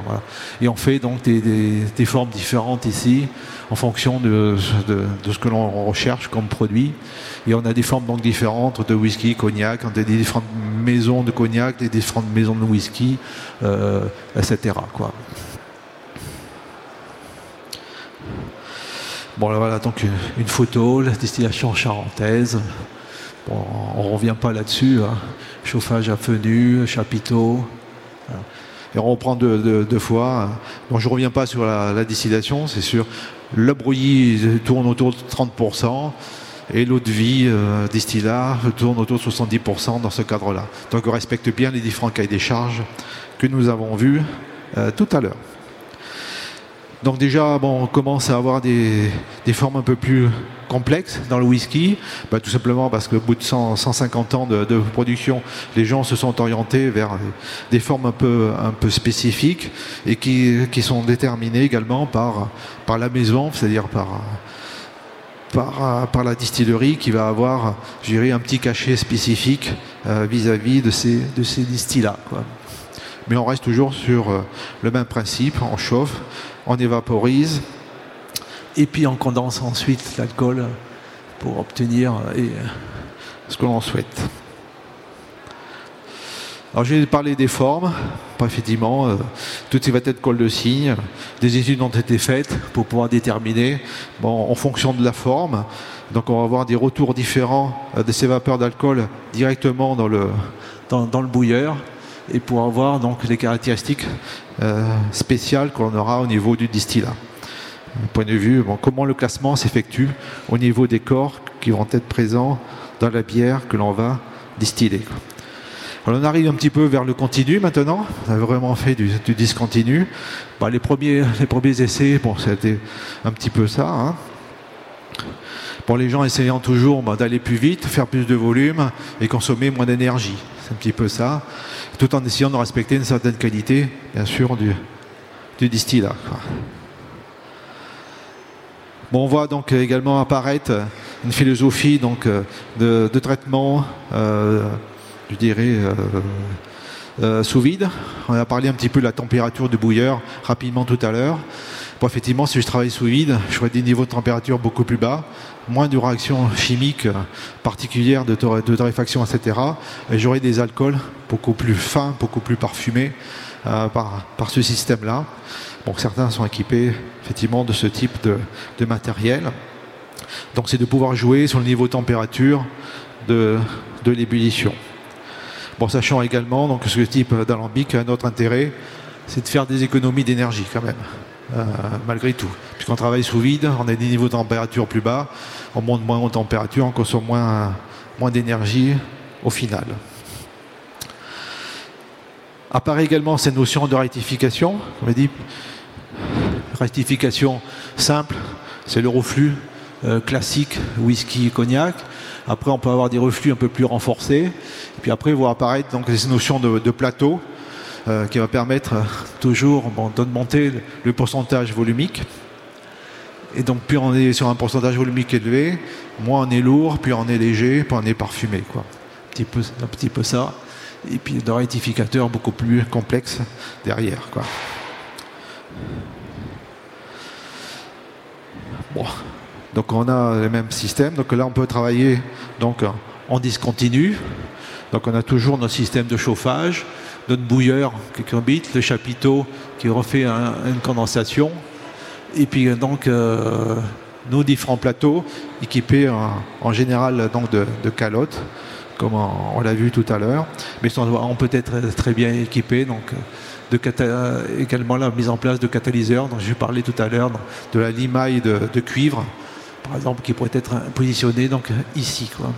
[0.60, 3.28] Et on fait donc des, formes différentes ici
[3.70, 6.90] en fonction de, ce que l'on recherche comme produit.
[7.46, 10.50] Et on a des formes donc différentes de whisky, cognac, on a des différentes
[10.84, 13.16] maisons de cognac, des différentes maisons de whisky,
[13.62, 14.06] euh,
[14.36, 14.74] etc.
[14.92, 15.12] Quoi.
[19.36, 20.02] Bon, là, voilà donc
[20.36, 22.58] une, photo, la distillation charentaise.
[23.46, 23.64] Bon,
[23.96, 25.00] on ne revient pas là-dessus.
[25.02, 25.16] Hein.
[25.64, 27.64] Chauffage à feu nu, chapiteau.
[28.94, 30.50] Et on reprend deux, fois.
[30.90, 33.06] Bon, je ne reviens pas sur la, distillation, c'est sûr.
[33.54, 36.12] Le brouillis tourne autour de 30%.
[36.74, 40.66] Et l'eau de vie euh, distillat tourne autour de 70% dans ce cadre-là.
[40.90, 42.82] Donc on respecte bien les différents cahiers des charges
[43.38, 44.20] que nous avons vus
[44.76, 45.36] euh, tout à l'heure.
[47.02, 49.10] Donc déjà, on commence à avoir des,
[49.52, 50.28] formes un peu plus
[50.68, 51.96] complexes dans le whisky,
[52.30, 55.42] bah, tout simplement parce qu'au bout de 150 ans de, production,
[55.76, 57.18] les gens se sont orientés vers
[57.70, 58.50] des formes un peu,
[58.88, 59.70] spécifiques
[60.06, 62.48] et qui, sont déterminées également par,
[62.88, 63.84] la maison, c'est-à-dire
[65.54, 67.74] par, la distillerie qui va avoir,
[68.08, 69.72] un petit cachet spécifique
[70.06, 72.18] euh, vis-à-vis de ces, de ces distillats.
[73.28, 74.42] Mais on reste toujours sur euh,
[74.82, 76.20] le même principe, on chauffe,
[76.66, 77.62] on évaporise,
[78.76, 80.66] et puis on condense ensuite l'alcool
[81.38, 82.48] pour obtenir euh,
[83.48, 84.20] ce que l'on souhaite.
[86.74, 87.92] Alors je vais parler des formes.
[88.44, 89.16] Effectivement, euh,
[89.70, 90.94] toutes ces être col de cygne,
[91.40, 93.80] des études ont été faites pour pouvoir déterminer,
[94.20, 95.64] bon, en fonction de la forme.
[96.12, 100.28] Donc on va avoir des retours différents de ces vapeurs d'alcool directement dans le,
[100.90, 101.76] dans le bouilleur
[102.32, 104.06] et pour avoir donc les caractéristiques
[104.62, 107.14] euh, spéciales qu'on aura au niveau du distillat.
[108.12, 110.08] point de vue, comment le classement s'effectue
[110.48, 112.58] au niveau des corps qui vont être présents
[113.00, 114.20] dans la bière que l'on va
[114.58, 115.02] distiller.
[116.06, 118.06] on arrive un petit peu vers le continu maintenant.
[118.28, 120.06] On a vraiment fait du, discontinu.
[120.60, 122.78] Bah, les, premiers, les premiers essais, bon, c'était
[123.24, 123.88] un petit peu ça.
[123.88, 124.14] Hein.
[125.86, 129.70] Pour les gens essayant toujours bah, d'aller plus vite, faire plus de volume et consommer
[129.70, 130.36] moins d'énergie.
[130.62, 131.42] C'est un petit peu ça
[131.98, 134.72] tout en essayant de respecter une certaine qualité, bien sûr, du,
[135.58, 136.14] du distillat.
[139.12, 140.72] Bon, on voit donc également apparaître
[141.24, 142.28] une philosophie donc,
[142.78, 144.68] de, traitement, euh,
[145.30, 145.94] je dirais, euh,
[147.22, 147.88] euh, sous vide.
[148.28, 151.38] On a parlé un petit peu de la température du bouilleur rapidement tout à l'heure.
[152.00, 154.98] Bon, effectivement, si je travaille sous vide, je ferai des niveaux de température beaucoup plus
[154.98, 155.24] bas,
[155.68, 157.08] moins de réactions chimiques
[157.62, 159.60] particulières de, de etc.
[160.10, 160.98] Et j'aurai des alcools
[161.28, 163.12] beaucoup plus fins, beaucoup plus parfumés
[163.66, 165.24] euh, par, ce système-là.
[165.96, 169.50] Certains sont équipés effectivement de ce type de, matériel.
[170.54, 172.64] Donc c'est de pouvoir jouer sur le niveau température
[173.28, 173.58] de,
[174.04, 174.72] l'ébullition.
[175.88, 178.72] Sachant également que ce type d'alambic a un autre intérêt,
[179.26, 180.94] c'est de faire des économies d'énergie quand même.
[181.54, 181.64] Euh,
[182.08, 182.50] malgré tout.
[182.74, 185.28] Puisqu'on travaille sous vide, on a des niveaux de température plus bas,
[185.76, 187.72] on monte moins en température, on consomme moins,
[188.18, 188.94] moins d'énergie
[189.44, 189.84] au final.
[192.68, 194.80] Apparaît également cette notion de rectification.
[195.06, 195.30] On dit
[196.80, 197.60] rectification
[197.94, 198.34] simple,
[198.84, 199.54] c'est le reflux
[200.04, 201.94] euh, classique whisky cognac.
[202.48, 204.46] Après, on peut avoir des reflux un peu plus renforcés.
[204.46, 207.40] Et puis après, voir apparaître donc ces notions de plateau
[208.08, 208.94] euh, qui va permettre
[209.40, 210.72] toujours d'augmenter
[211.04, 212.22] le pourcentage volumique.
[213.56, 215.78] Et donc plus on est sur un pourcentage volumique élevé,
[216.24, 218.60] moins on est lourd, plus on est léger, plus on est parfumé.
[218.60, 218.82] Quoi.
[218.82, 220.54] Un, petit peu, un petit peu ça.
[221.10, 223.38] Et puis de rectificateur beaucoup plus complexe
[223.84, 224.28] derrière.
[224.30, 224.42] Quoi.
[228.94, 229.04] Bon.
[229.74, 231.14] Donc on a le même système.
[231.14, 232.20] Donc là on peut travailler
[232.60, 232.84] donc,
[233.28, 234.16] en discontinu.
[234.92, 236.86] Donc on a toujours notre système de chauffage,
[237.28, 239.46] notre bouilleur qui combite, le chapiteau
[239.78, 241.50] qui refait une condensation,
[242.36, 243.76] et puis donc euh,
[244.30, 245.24] nos différents plateaux
[245.62, 248.40] équipés en, général donc de, calottes,
[248.98, 250.46] comme on, l'a vu tout à l'heure,
[250.82, 253.12] mais on peut être très bien équipés donc
[253.70, 253.80] de
[254.60, 257.30] également la mise en place de catalyseurs dont j'ai parlé tout à l'heure,
[257.72, 259.24] de la limaille de, cuivre,
[259.82, 262.30] par exemple, qui pourrait être positionné donc ici.
[262.36, 262.52] Quoi.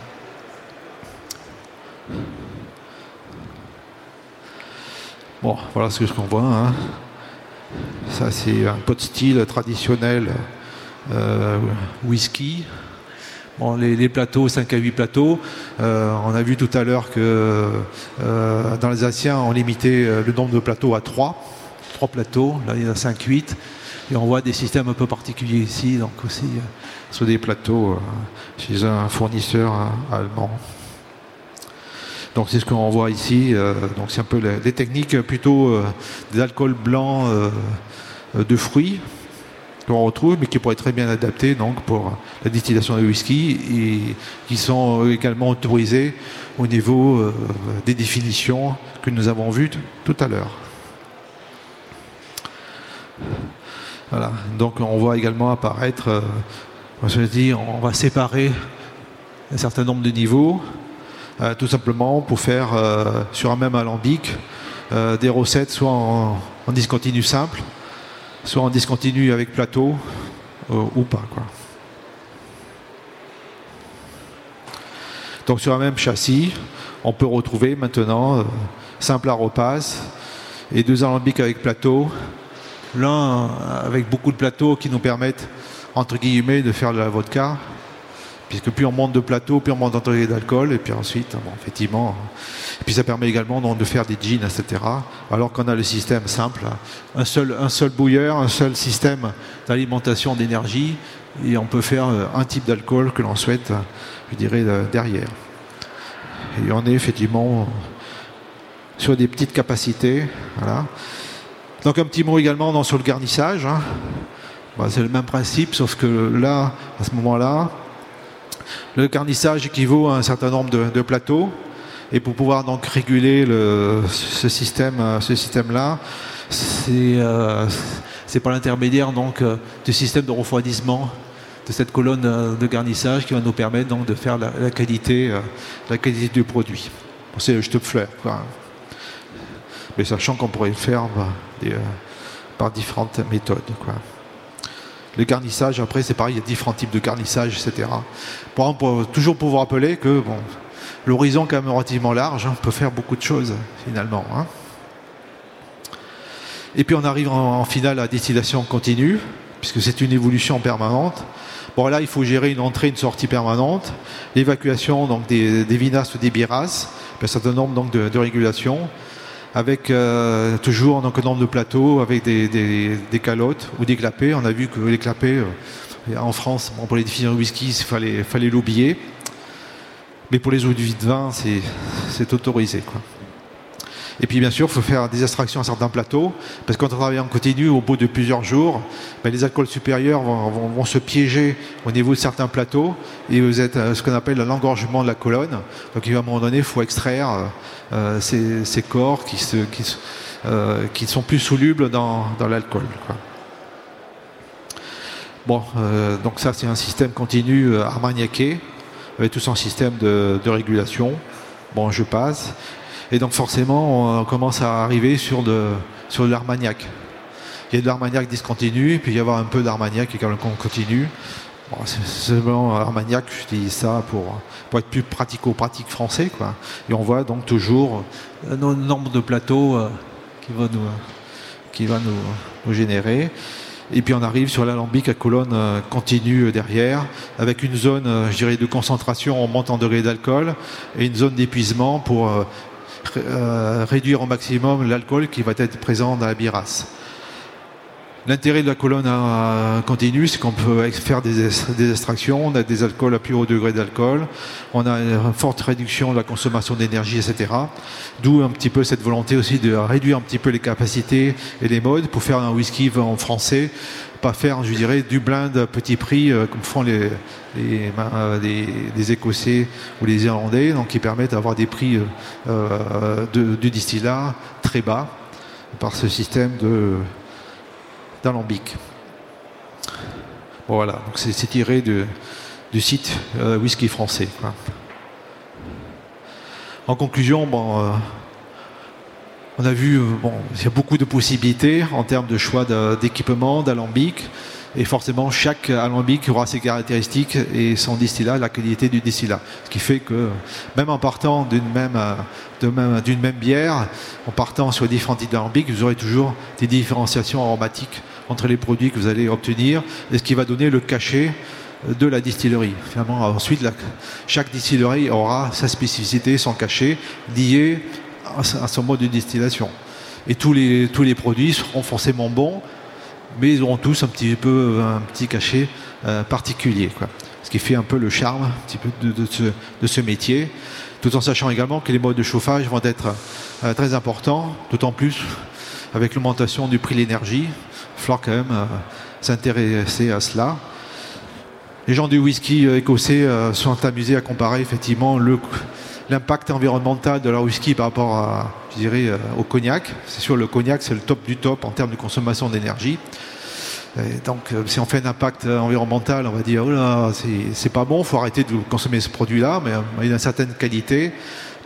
[5.40, 6.42] Bon, voilà ce qu'on voit.
[6.42, 6.74] Hein.
[8.10, 10.32] Ça, c'est un pot style traditionnel
[11.12, 11.58] euh,
[12.04, 12.64] whisky.
[13.60, 15.38] Bon, les, plateaux, 5 à 8 plateaux.
[15.80, 17.70] Euh, on a vu tout à l'heure que
[18.20, 21.40] euh, dans les Asiens, on limitait le nombre de plateaux à 3.
[21.94, 23.56] 3 plateaux, là il y en a 5, 8.
[24.10, 26.46] Et on voit des systèmes un peu particuliers ici, donc aussi
[27.12, 27.96] sur des plateaux
[28.56, 29.72] chez un fournisseur
[30.10, 30.50] allemand.
[32.34, 33.54] Donc c'est ce qu'on voit ici.
[33.54, 35.84] Euh, donc c'est un peu des techniques plutôt euh,
[36.32, 37.50] des alcools blancs euh,
[38.44, 39.00] de fruits
[39.86, 43.58] qu'on retrouve, mais qui pourraient être très bien adaptés donc, pour la distillation de whisky
[43.72, 44.14] et
[44.46, 46.14] qui sont également autorisés
[46.58, 47.32] au niveau
[47.86, 49.70] des définitions que nous avons vues
[50.04, 50.50] tout à l'heure.
[54.10, 54.30] Voilà.
[54.58, 56.22] Donc on voit également apparaître,
[57.02, 58.52] on va séparer
[59.50, 60.60] un certain nombre de niveaux.
[61.40, 64.34] Euh, tout simplement pour faire euh, sur un même alambic
[64.90, 66.36] euh, des recettes soit en,
[66.72, 67.62] discontinu simple,
[68.42, 69.94] soit en discontinu avec plateau
[70.70, 71.22] ou pas.
[75.46, 76.52] Donc sur un même châssis,
[77.04, 78.44] on peut retrouver maintenant
[78.98, 80.02] simple aropas
[80.74, 82.10] et deux alambics avec plateau.
[82.94, 83.48] L'un
[83.82, 85.48] avec beaucoup de plateaux qui nous permettent,
[85.94, 87.56] entre guillemets, de faire de la vodka,
[88.48, 91.50] puisque plus on monte de plateau, plus on monte d'entrée d'alcool, et puis ensuite, bon,
[91.60, 92.16] effectivement,
[92.80, 94.82] et puis ça permet également de faire des jeans, etc.
[95.30, 96.64] Alors qu'on a le système simple,
[97.14, 99.32] un seul, un bouilleur, un seul système
[99.66, 100.96] d'alimentation d'énergie,
[101.44, 103.72] et on peut faire euh, un type d'alcool que l'on souhaite,
[104.32, 105.28] je dirais, derrière.
[106.66, 107.68] Et on est effectivement
[108.96, 110.24] sur des petites capacités.
[111.84, 113.64] Donc un petit mot également sur le garnissage.
[113.64, 113.80] Hein.
[114.76, 117.70] Bah, c'est le même principe, sauf que là, à ce moment-là,
[118.98, 121.50] le garnissage équivaut à un certain nombre de, plateaux.
[122.10, 123.46] Et pour pouvoir donc réguler
[124.08, 125.98] ce système, euh, ce système-là,
[126.88, 127.68] euh,
[128.26, 131.10] c'est par l'intermédiaire donc euh, du système de refroidissement
[131.66, 135.30] de cette colonne de garnissage qui va nous permettre donc de faire la, qualité,
[135.90, 136.90] la qualité du produit.
[137.36, 138.42] C'est le fleur, quoi.
[139.96, 141.28] Mais sachant qu'on pourrait le faire bah,
[142.56, 143.60] par différentes méthodes.
[143.84, 143.94] Quoi.
[145.16, 147.88] Le garnissage, après, c'est pareil, il y a différents types de garnissage, etc.
[148.54, 150.36] Pour, toujours pour vous rappeler que bon,
[151.06, 154.24] l'horizon, quand même relativement large, hein, peut faire beaucoup de choses, finalement.
[154.34, 154.46] Hein.
[156.76, 159.18] Et puis on arrive en, finale à la distillation continue,
[159.60, 161.24] puisque c'est une évolution permanente.
[161.76, 163.92] Bon, là, il faut gérer une entrée, une sortie permanente,
[164.36, 166.90] l'évacuation donc des, vinasses ou des birasses,
[167.20, 168.88] un certain nombre donc, de, de régulations
[169.54, 174.34] avec euh, toujours donc, un nombre de plateaux, avec des, calottes ou des clapets.
[174.34, 178.22] On a vu que les clapets, euh, en France, pour les définir whisky, il fallait,
[178.22, 178.96] fallait l'oublier.
[180.30, 182.80] Mais pour les eaux de vie de vin, c'est autorisé.
[182.80, 183.00] Quoi.
[184.20, 186.32] Et puis bien sûr, il faut faire des extractions à certains plateaux,
[186.66, 188.82] parce que quand on travaille en continu, au bout de plusieurs jours,
[189.22, 192.96] ben, les alcools supérieurs vont, se piéger au niveau de certains plateaux,
[193.30, 195.58] et vous êtes euh, ce qu'on appelle l'engorgement de la colonne.
[195.94, 197.50] Donc à un moment donné, il faut extraire
[197.92, 199.38] euh, ces, corps qui,
[200.46, 202.82] euh, qui, sont plus solubles dans, l'alcool.
[205.46, 205.62] Bon,
[206.22, 208.60] donc ça c'est un système continu armagnaqué,
[209.18, 211.14] avec tout son système de régulation.
[211.74, 212.54] Bon, je passe.
[213.10, 215.70] Et donc forcément, on commence à arriver sur de,
[216.08, 216.86] sur l'armagnac.
[217.72, 221.08] Il y a de l'armagnac discontinu, puis il y avoir un peu d'armagnac qui continue.
[221.70, 224.40] Bon, c'est seulement Armagnac, je dis ça pour,
[224.70, 226.30] pour être plus pratico-pratique français.
[226.34, 226.54] Quoi.
[226.88, 228.04] Et on voit donc toujours
[228.50, 229.90] un nombre de plateaux euh,
[230.40, 230.80] qui va nous,
[231.72, 233.30] qui va nous, générer.
[233.92, 237.04] Et puis on arrive sur l'alambic à colonne euh, continue derrière,
[237.38, 240.54] avec une zone, euh, de concentration en montant degré d'alcool
[240.98, 242.46] et une zone d'épuisement pour
[243.16, 246.86] euh, réduire au maximum l'alcool qui va être présent dans la birasse.
[248.28, 249.10] L'intérêt de la colonne
[249.86, 251.46] continue, c'est qu'on peut faire des,
[251.90, 254.26] extractions, on a des alcools à plus haut degré d'alcool,
[254.74, 257.46] on a une forte réduction de la consommation d'énergie, etc.
[258.22, 261.68] D'où un petit peu cette volonté aussi de réduire un petit peu les capacités et
[261.68, 263.70] les modes pour faire un whisky en français,
[264.20, 267.10] pas faire, je dirais, du blind petit prix euh, comme font les,
[267.56, 269.66] euh, les, Écossais
[270.02, 272.00] ou les Irlandais, donc qui permettent d'avoir des prix
[272.48, 275.08] euh, de, du distillat très bas
[275.78, 276.52] par ce système
[278.22, 278.76] d'alambic.
[280.66, 284.28] voilà, donc c'est tiré du site euh, whisky français.
[286.86, 287.92] En conclusion, bon, euh,
[289.58, 292.64] on a vu, euh, bon, il y a beaucoup de possibilités en termes de choix
[293.00, 294.28] d'équipement, d'alambic.
[294.76, 299.40] Et forcément, chaque alambic aura ses caractéristiques et son distillat, la qualité du distillat.
[299.64, 300.28] Ce qui fait que
[300.76, 301.98] même en partant d'une même,
[302.60, 303.88] d'une même bière,
[304.28, 308.90] en partant sur différents types d'alambics, vous aurez toujours des différenciations aromatiques entre les produits
[308.90, 311.32] que vous allez obtenir et ce qui va donner le cachet
[311.88, 312.74] de la distillerie.
[312.90, 313.66] Finalement, ensuite,
[314.26, 316.98] chaque distillerie aura sa spécificité, son cachet
[317.34, 317.80] lié
[318.36, 319.68] à, son mode de distillation.
[320.26, 322.60] Et tous les, tous les produits seront forcément bons,
[323.40, 325.68] mais ils auront tous un petit peu un petit cachet
[326.06, 326.90] euh, particulier.
[326.96, 327.08] Quoi.
[327.42, 329.44] Ce qui fait un peu le charme un petit peu de, ce,
[329.82, 330.50] de, ce, métier,
[331.00, 333.14] tout en sachant également que les modes de chauffage vont être
[333.64, 335.16] euh, très importants, d'autant plus
[335.94, 337.46] avec l'augmentation du prix de l'énergie
[337.96, 338.64] falloir quand même euh,
[339.20, 340.56] s'intéresser à cela.
[341.86, 345.18] Les gens du whisky écossais sont amusés à comparer effectivement
[346.10, 349.92] l'impact environnemental de leur whisky par rapport à, je dirais, au cognac.
[350.06, 352.98] C'est sûr, le cognac, c'est le top du top en termes de consommation d'énergie.
[354.24, 357.12] donc, si on fait un impact environnemental, on va dire, oh
[357.52, 359.72] c'est pas bon, il faut arrêter de consommer ce produit-là, mais
[360.06, 361.12] il a certaine qualité.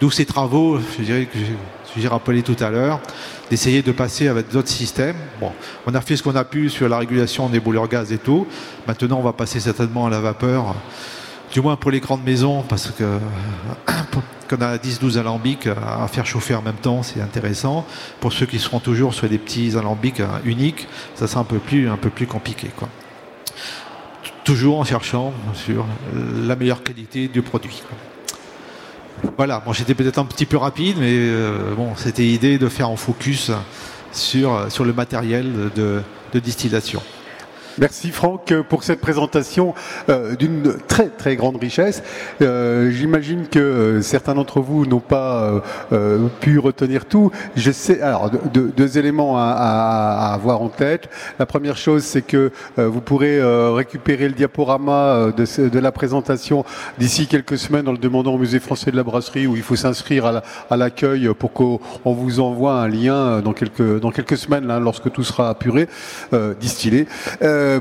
[0.00, 1.38] D'où ces travaux, je dirais que
[1.96, 3.00] j'ai rappelé tout à l'heure,
[3.50, 5.16] d'essayer de passer avec d'autres systèmes.
[5.40, 5.52] Bon,
[5.87, 8.46] on a fait ce qu'on a pu sur la régulation des bouleurs gaz et tout.
[8.87, 10.74] Maintenant, on va passer certainement à la vapeur,
[11.52, 13.05] du moins pour les grandes maisons, parce que
[14.55, 17.87] qu'on a 10-12 alambics à faire chauffer en même temps, c'est intéressant.
[18.21, 21.59] Pour ceux qui seront toujours sur des petits alambics euh, uniques, ça sera un peu
[21.59, 22.69] plus, un peu plus compliqué.
[22.77, 22.88] Quoi.
[24.45, 25.87] Toujours en cherchant, sur
[26.47, 27.83] la meilleure qualité du produit.
[29.37, 32.88] Voilà, bon, j'étais peut-être un petit peu rapide, mais euh, bon, c'était l'idée de faire
[32.88, 33.53] un focus
[34.12, 37.03] sur, sur le matériel de distillation.
[37.79, 39.75] Merci Franck pour cette présentation
[40.11, 42.03] euh, d'une très très grande richesse.
[42.43, 45.63] Euh, j'imagine que euh, certains d'entre vous n'ont pas
[46.41, 47.31] pu retenir tout.
[47.57, 51.09] Je sais alors deux, éléments à, avoir en tête.
[51.39, 53.41] La première chose, c'est que vous pourrez
[53.73, 56.65] récupérer le diaporama de, de la présentation
[56.99, 59.77] d'ici quelques semaines en le demandant au Musée français de la brasserie où il faut
[59.77, 64.79] s'inscrire à l'accueil pour qu'on vous envoie un lien dans quelques dans quelques semaines là,
[64.81, 65.89] lorsque tout sera apuré,
[66.61, 67.07] distillé.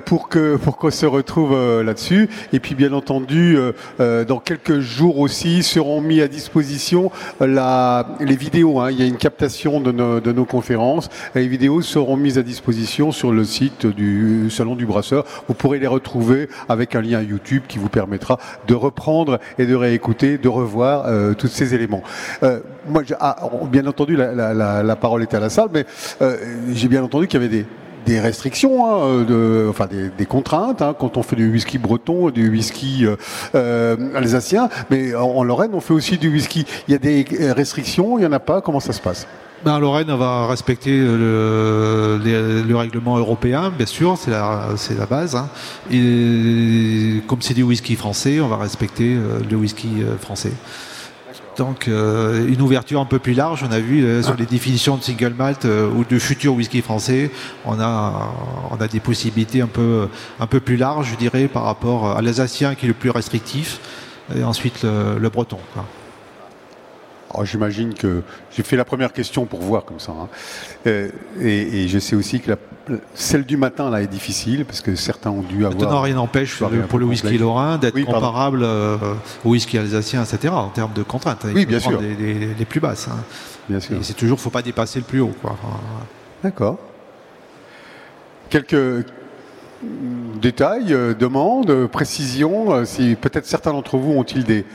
[0.06, 2.30] Pour que pour qu'on se retrouve euh, là-dessus.
[2.54, 3.58] Et puis bien entendu,
[4.00, 8.80] euh, dans quelques jours aussi seront mis à disposition la, les vidéos.
[8.80, 8.92] Hein.
[8.92, 11.10] Il y a une captation de nos, de nos conférences.
[11.36, 15.26] les vidéos seront mises à disposition sur le site du Salon du Brasseur.
[15.48, 19.76] Vous pourrez les retrouver avec un lien YouTube qui vous permettra de reprendre et de
[19.76, 21.06] réécouter, de revoir
[21.38, 22.04] tous ces éléments.
[22.88, 25.86] moi, ah, bien entendu, la, la, parole était à la salle, mais
[26.74, 27.66] j'ai bien entendu qu'il y avait des,
[28.06, 32.30] des restrictions, hein, euh, de, enfin des, contraintes hein, quand on fait du whisky breton,
[32.30, 33.16] du whisky euh,
[33.56, 36.66] euh, alsacien, mais en, Lorraine on fait aussi du whisky.
[36.88, 38.62] Il y a des restrictions, il y en a pas.
[38.62, 39.28] Comment ça se passe?
[39.64, 45.36] Ben, Lorraine va respecter le, le, règlement européen, bien sûr, c'est la, c'est la base.
[45.36, 45.50] Hein.
[45.92, 49.16] Et comme c'est du whisky français, on va respecter
[49.48, 50.54] le whisky français.
[51.58, 54.96] Donc euh, une ouverture un peu plus large, on a vu euh, sur les définitions
[54.96, 57.30] de single malt euh, ou de futur whisky français,
[57.66, 58.34] on a,
[58.72, 60.08] on a des possibilités un peu,
[60.40, 63.80] un peu plus larges, je dirais, par rapport à l'alsacien qui est le plus restrictif,
[64.36, 65.60] et ensuite le, breton.
[67.44, 70.12] J'imagine que j'ai fait la première question pour voir comme ça.
[70.12, 70.28] Hein.
[70.88, 72.52] Euh, et, je sais aussi que
[73.14, 75.80] celle du matin là est difficile parce que certains ont dû avoir.
[75.80, 78.98] Maintenant, rien n'empêche pour le whisky lorrain d'être comparable euh,
[79.46, 80.54] au whisky alsacien, etc.
[80.54, 81.46] En termes de contraintes.
[81.54, 82.00] Oui, bien sûr.
[82.02, 83.08] Les, plus basses.
[83.08, 83.24] Hein.
[83.70, 83.98] Bien sûr.
[83.98, 85.34] Et c'est toujours, faut pas dépasser le plus haut.
[86.44, 86.78] D'accord.
[88.50, 89.06] Quelques
[90.42, 92.86] détails, euh, demandes, précisions.
[92.86, 94.66] si peut-être certains d'entre vous ont-ils des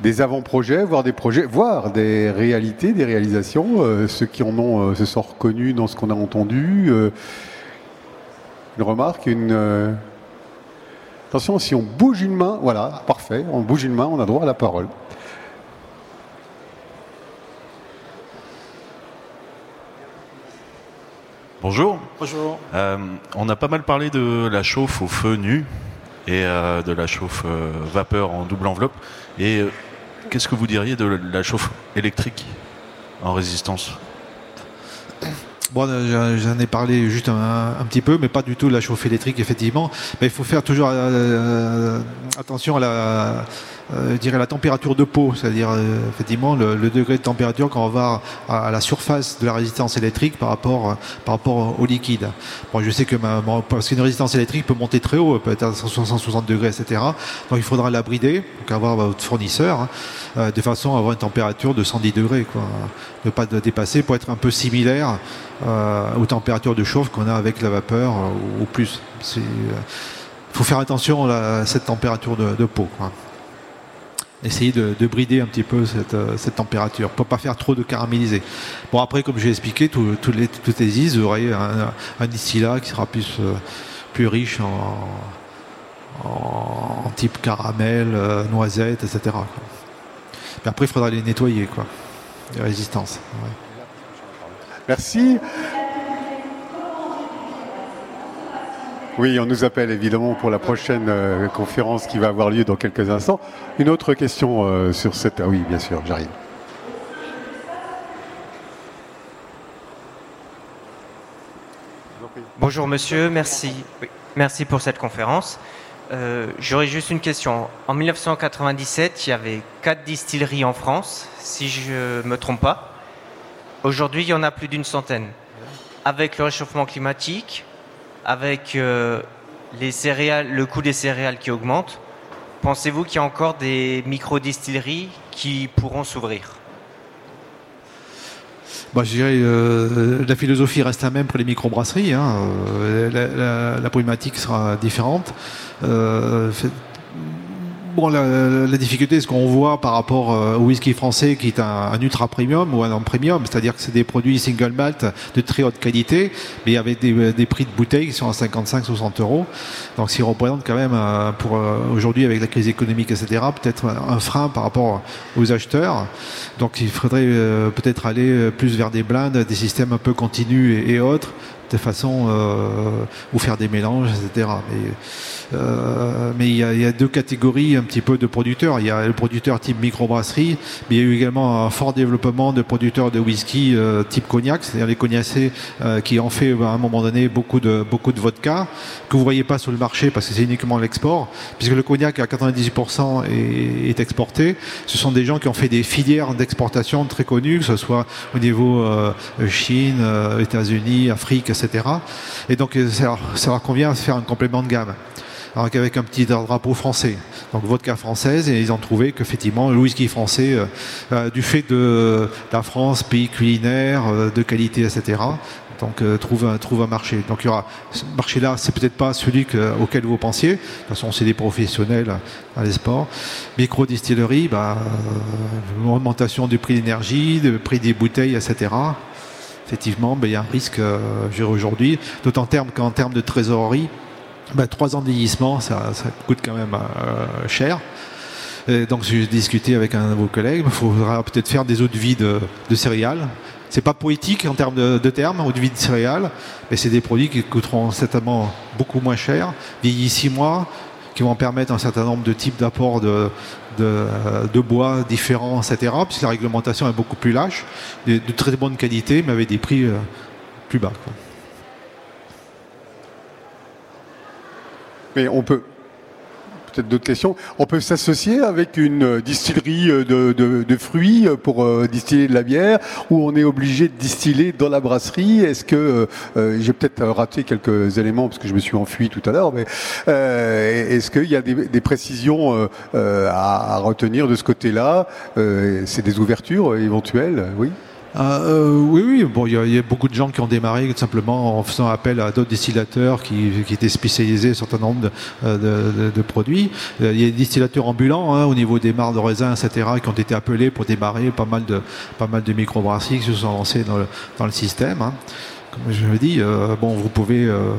[0.00, 3.82] des avant-projets, voire des projets, voire des réalités, des réalisations.
[3.82, 6.86] Euh, ceux qui en ont euh, se sont reconnus dans ce qu'on a entendu.
[6.88, 7.10] Euh,
[8.76, 9.96] une remarque, une.
[11.28, 14.42] Attention, si on bouge une main, voilà, parfait, on bouge une main, on a droit
[14.42, 14.86] à la parole.
[21.64, 21.98] Bonjour.
[22.20, 22.58] Bonjour.
[22.74, 22.98] Euh,
[23.36, 25.64] on a pas mal parlé de la chauffe au feu nu
[26.26, 28.94] et euh, de la chauffe euh, vapeur en double enveloppe.
[29.38, 29.70] Et euh,
[30.30, 32.46] qu'est-ce que vous diriez de la chauffe électrique
[33.22, 33.92] en résistance?
[35.72, 35.88] Bon,
[36.38, 39.40] j'en ai parlé juste un, un, petit peu, mais pas du tout la chauffe électrique,
[39.40, 39.90] effectivement.
[40.20, 40.88] Mais il faut faire toujours
[42.38, 43.44] attention à la,
[43.92, 47.84] euh, dirais la température de peau, c'est-à-dire euh, effectivement le, le, degré de température quand
[47.84, 50.94] on va à, à, la surface de la résistance électrique par rapport, euh,
[51.26, 52.30] par rapport au liquide.
[52.72, 55.64] Bon, je sais que ma, parce qu'une résistance électrique peut monter très haut, peut être
[55.64, 57.00] à 160 degrés, etc.
[57.50, 59.88] Donc il faudra la brider, donc avoir votre fournisseur, hein,
[60.38, 62.62] euh, de façon à avoir une température de 110 degrés, quoi.
[63.26, 65.18] ne pas dépasser pour être un peu similaire
[66.18, 68.12] aux températures de chauffe qu'on a avec la vapeur
[68.60, 69.00] ou, plus.
[69.36, 69.42] Il
[70.52, 72.88] faut faire attention à cette température de, de peau.
[72.98, 73.10] Quoi
[74.44, 77.74] essayer de, de, brider un petit peu cette, euh, cette température pour pas faire trop
[77.74, 78.42] de caraméliser.
[78.92, 79.88] Bon après comme j'ai expliqué,
[80.36, 82.26] les, toutes les vous aurez un, un
[82.80, 83.54] qui sera plus, euh,
[84.28, 84.98] riche en,
[87.16, 89.36] type caramel, euh, noisette, etc.
[90.64, 91.86] Mais après il faudra les nettoyer, quoi,
[92.54, 93.18] les résistances.
[94.88, 95.38] Merci.
[99.16, 102.74] Oui, on nous appelle évidemment pour la prochaine euh, conférence qui va avoir lieu dans
[102.74, 103.38] quelques instants.
[103.78, 105.38] Une autre question euh, sur cette...
[105.38, 106.26] Ah oui, bien sûr, j'arrive.
[112.58, 113.84] Bonjour monsieur, merci,
[114.34, 115.60] merci pour cette conférence.
[116.10, 117.68] Euh, J'aurais juste une question.
[117.86, 122.90] En 1997, il y avait quatre distilleries en France, si je ne me trompe pas.
[123.84, 125.28] Aujourd'hui, il y en a plus d'une centaine.
[126.04, 127.64] Avec le réchauffement climatique,
[128.24, 129.20] avec euh,
[129.80, 132.00] les céréales, le coût des céréales qui augmente,
[132.62, 136.52] pensez-vous qu'il y a encore des micro-distilleries qui pourront s'ouvrir?
[138.94, 142.12] Bah, je dirais euh, la philosophie reste la même pour les microbrasseries.
[142.12, 142.48] Hein.
[142.78, 145.34] Euh, la, problématique sera différente.
[147.94, 151.96] Bon, la, difficulté, ce qu'on voit par rapport euh, au whisky français, qui est un,
[152.00, 155.78] ultra premium ou un premium, c'est-à-dire que c'est des produits single malt de très haute
[155.78, 156.32] qualité,
[156.66, 159.46] mais avec des, euh, des prix de bouteille qui sont à 55-60 euros.
[159.96, 161.52] Donc, ce qui représente quand même, euh, pour
[161.92, 165.00] aujourd'hui, avec la crise économique, etc., peut-être un frein par rapport
[165.36, 166.08] aux acheteurs.
[166.58, 167.26] Donc, il faudrait
[167.76, 171.32] peut-être aller plus vers des blindes, des systèmes un peu continus et autres,
[171.74, 174.46] de façon euh, ou faire des mélanges, etc.
[175.52, 178.80] Mais euh, il y, a, deux catégories un petit peu de producteurs.
[178.80, 180.56] Il y a le producteur type microbrasserie,
[180.88, 184.28] mais il y a eu également un fort développement de producteurs de whisky euh, type
[184.28, 185.52] cognac, c'est-à-dire les cognacés
[185.82, 188.66] euh, qui ont fait à un moment donné beaucoup de beaucoup de vodka
[189.08, 192.18] que vous voyez pas sur le marché parce que c'est uniquement l'export, puisque le cognac
[192.18, 194.56] à 98% est, est, exporté.
[194.86, 198.06] Ce sont des gens qui ont fait des filières d'exportation très connues, que ce soit
[198.34, 198.84] au niveau
[199.48, 200.04] Chine,
[200.40, 201.63] États-Unis, Afrique, etc.
[202.48, 204.94] Et donc ça leur, ça leur convient de faire un complément de gamme
[205.56, 207.16] avec, avec un petit drapeau français.
[207.52, 210.66] Donc vodka française, et ils ont trouvé qu'effectivement le whisky français, euh,
[211.12, 215.18] euh, du fait de la France, pays culinaire, euh, de qualité, etc.,
[215.80, 217.22] donc euh, trouve, un, marché.
[217.28, 220.52] Donc il y aura ce marché-là, c'est peut-être pas celui que, auquel vous pensiez.
[220.52, 222.16] De toute façon, c'est des professionnels
[222.56, 223.08] dans les sports.
[223.58, 228.70] Micro-distillerie, bah, euh, augmentation du prix de l'énergie, du prix des bouteilles, etc
[229.66, 230.98] effectivement, il y a un risque euh,
[231.46, 233.88] aujourd'hui, d'autant qu'en termes de trésorerie,
[234.54, 235.92] ben, trois ans de vieillissement, ça,
[236.26, 237.80] coûte quand même euh, cher.
[238.88, 241.98] Donc j'ai discuté avec un de vos collègues, il faudra peut-être faire des eaux de
[241.98, 242.40] vie de,
[242.70, 243.28] de céréales.
[243.68, 246.30] C'est pas poétique en termes de, de termes, eau de vie de céréales,
[246.70, 249.52] mais c'est des produits qui coûteront certainement beaucoup moins cher,
[249.82, 250.66] vieillis six mois,
[251.14, 253.30] qui vont permettre un certain nombre de types d'apports de,
[253.78, 254.06] de,
[254.52, 255.92] de, bois différents, etc.
[256.06, 257.64] Puisque la réglementation est beaucoup plus lâche,
[258.06, 259.96] de, très bonne qualité, mais avec des prix euh,
[260.68, 260.92] plus bas.
[265.16, 265.62] Mais on peut
[266.74, 267.36] peut-être d'autres questions.
[267.58, 272.78] On peut s'associer avec une distillerie de, de, fruits pour euh, distiller de la bière
[273.10, 275.40] ou on est obligé de distiller dans la brasserie?
[275.40, 279.22] Est-ce que euh, j'ai peut-être raté quelques éléments parce que je me suis enfui tout
[279.28, 279.64] à l'heure, mais
[280.08, 285.06] euh, est-ce qu'il y a des, précisions euh, à, à, retenir de ce côté-là?
[285.36, 287.70] C'est des ouvertures éventuelles, oui
[288.16, 289.24] euh, oui, oui.
[289.24, 291.88] Bon, il y, y, a beaucoup de gens qui ont démarré tout simplement en faisant
[291.88, 295.10] appel à d'autres distillateurs qui, qui, étaient spécialisés sur un certain nombre
[295.42, 296.70] de, de, de, de produits.
[297.02, 299.88] Euh, il y a des distillateurs ambulants hein, au niveau des mares de raisin, etc.,
[300.02, 301.80] qui ont été appelés pour démarrer pas mal de,
[302.18, 304.06] pas mal de microbrasseries qui se sont lancés dans le,
[304.38, 305.02] dans le système.
[305.02, 305.12] Hein
[305.74, 307.72] comme je le dis, euh, bon, vous pouvez euh,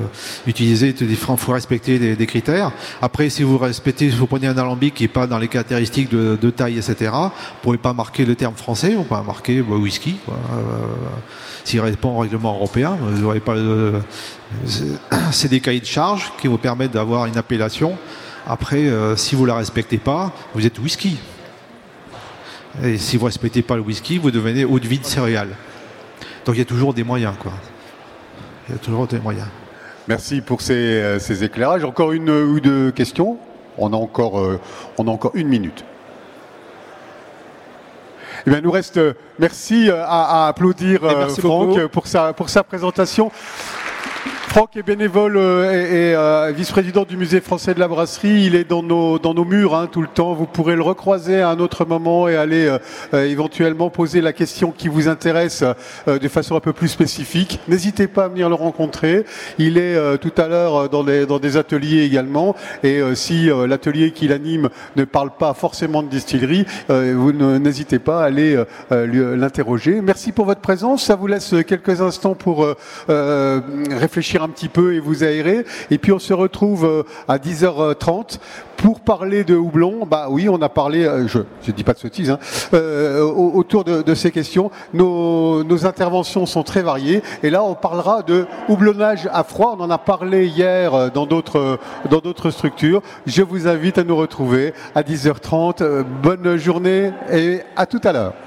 [0.47, 2.71] utiliser différents, faut respecter des, critères.
[3.01, 6.09] Après, si vous respectez, si vous prenez un alambic qui n'est pas dans les caractéristiques
[6.09, 7.29] de, taille, etc., vous
[7.61, 10.17] pouvez pas marquer le terme français, on peut marquer bah, whisky.
[10.29, 10.33] Euh,
[11.63, 13.55] s'il répond au règlement européen, vous pas.
[15.31, 17.97] c'est des cahiers de charge qui vous permettent d'avoir une appellation.
[18.47, 21.17] Après, si vous la respectez pas, vous êtes whisky.
[22.83, 25.55] Et si vous respectez pas le whisky, vous devenez eau de vie de céréales.
[26.45, 27.53] Donc il y a toujours des moyens, quoi.
[28.67, 29.47] Il y a toujours des moyens.
[30.07, 31.83] Merci pour ces, euh, éclairages.
[31.83, 33.37] Encore une ou deux questions
[33.77, 34.59] on a, encore, euh,
[34.97, 35.83] on a encore une minute.
[38.47, 41.01] Eh bien, nous reste, euh, merci à, applaudir
[41.37, 43.31] Franck pour sa, pour sa présentation.
[44.55, 48.45] Franck est bénévole euh, et, euh, vice-président du musée français de la brasserie.
[48.45, 50.33] Il est dans nos, dans nos murs hein, tout le temps.
[50.33, 52.73] Vous pourrez le recroiser à un autre moment et aller
[53.13, 55.61] euh, éventuellement poser la question qui vous intéresse
[56.07, 57.59] de façon un peu plus spécifique.
[57.67, 59.25] N'hésitez pas à venir le rencontrer.
[59.57, 62.55] Il est tout à l'heure dans des, dans des ateliers également.
[62.81, 68.25] Et si l'atelier qu'il anime ne parle pas forcément de distillerie, vous n'hésitez pas à
[68.25, 68.57] aller
[68.91, 69.99] l'interroger.
[70.01, 71.03] Merci pour votre présence.
[71.03, 72.67] Ça vous laisse quelques instants pour
[73.07, 75.65] réfléchir un petit peu et vous aérer.
[75.91, 78.39] Et puis on se retrouve euh, à 10h30
[78.77, 80.05] pour parler de houblon.
[80.05, 82.39] Bah oui, on a parlé, euh, je ne dis pas de sottises, hein,
[82.73, 84.71] euh, autour de, ces questions.
[84.93, 87.21] Nos, nos, interventions sont très variées.
[87.43, 89.75] Et là, on parlera de houblonnage à froid.
[89.77, 91.79] On en a parlé hier dans d'autres
[92.09, 93.01] dans d'autres structures.
[93.25, 96.03] Je vous invite à nous retrouver à 10h30.
[96.21, 98.44] Bonne journée et à tout à l'heure.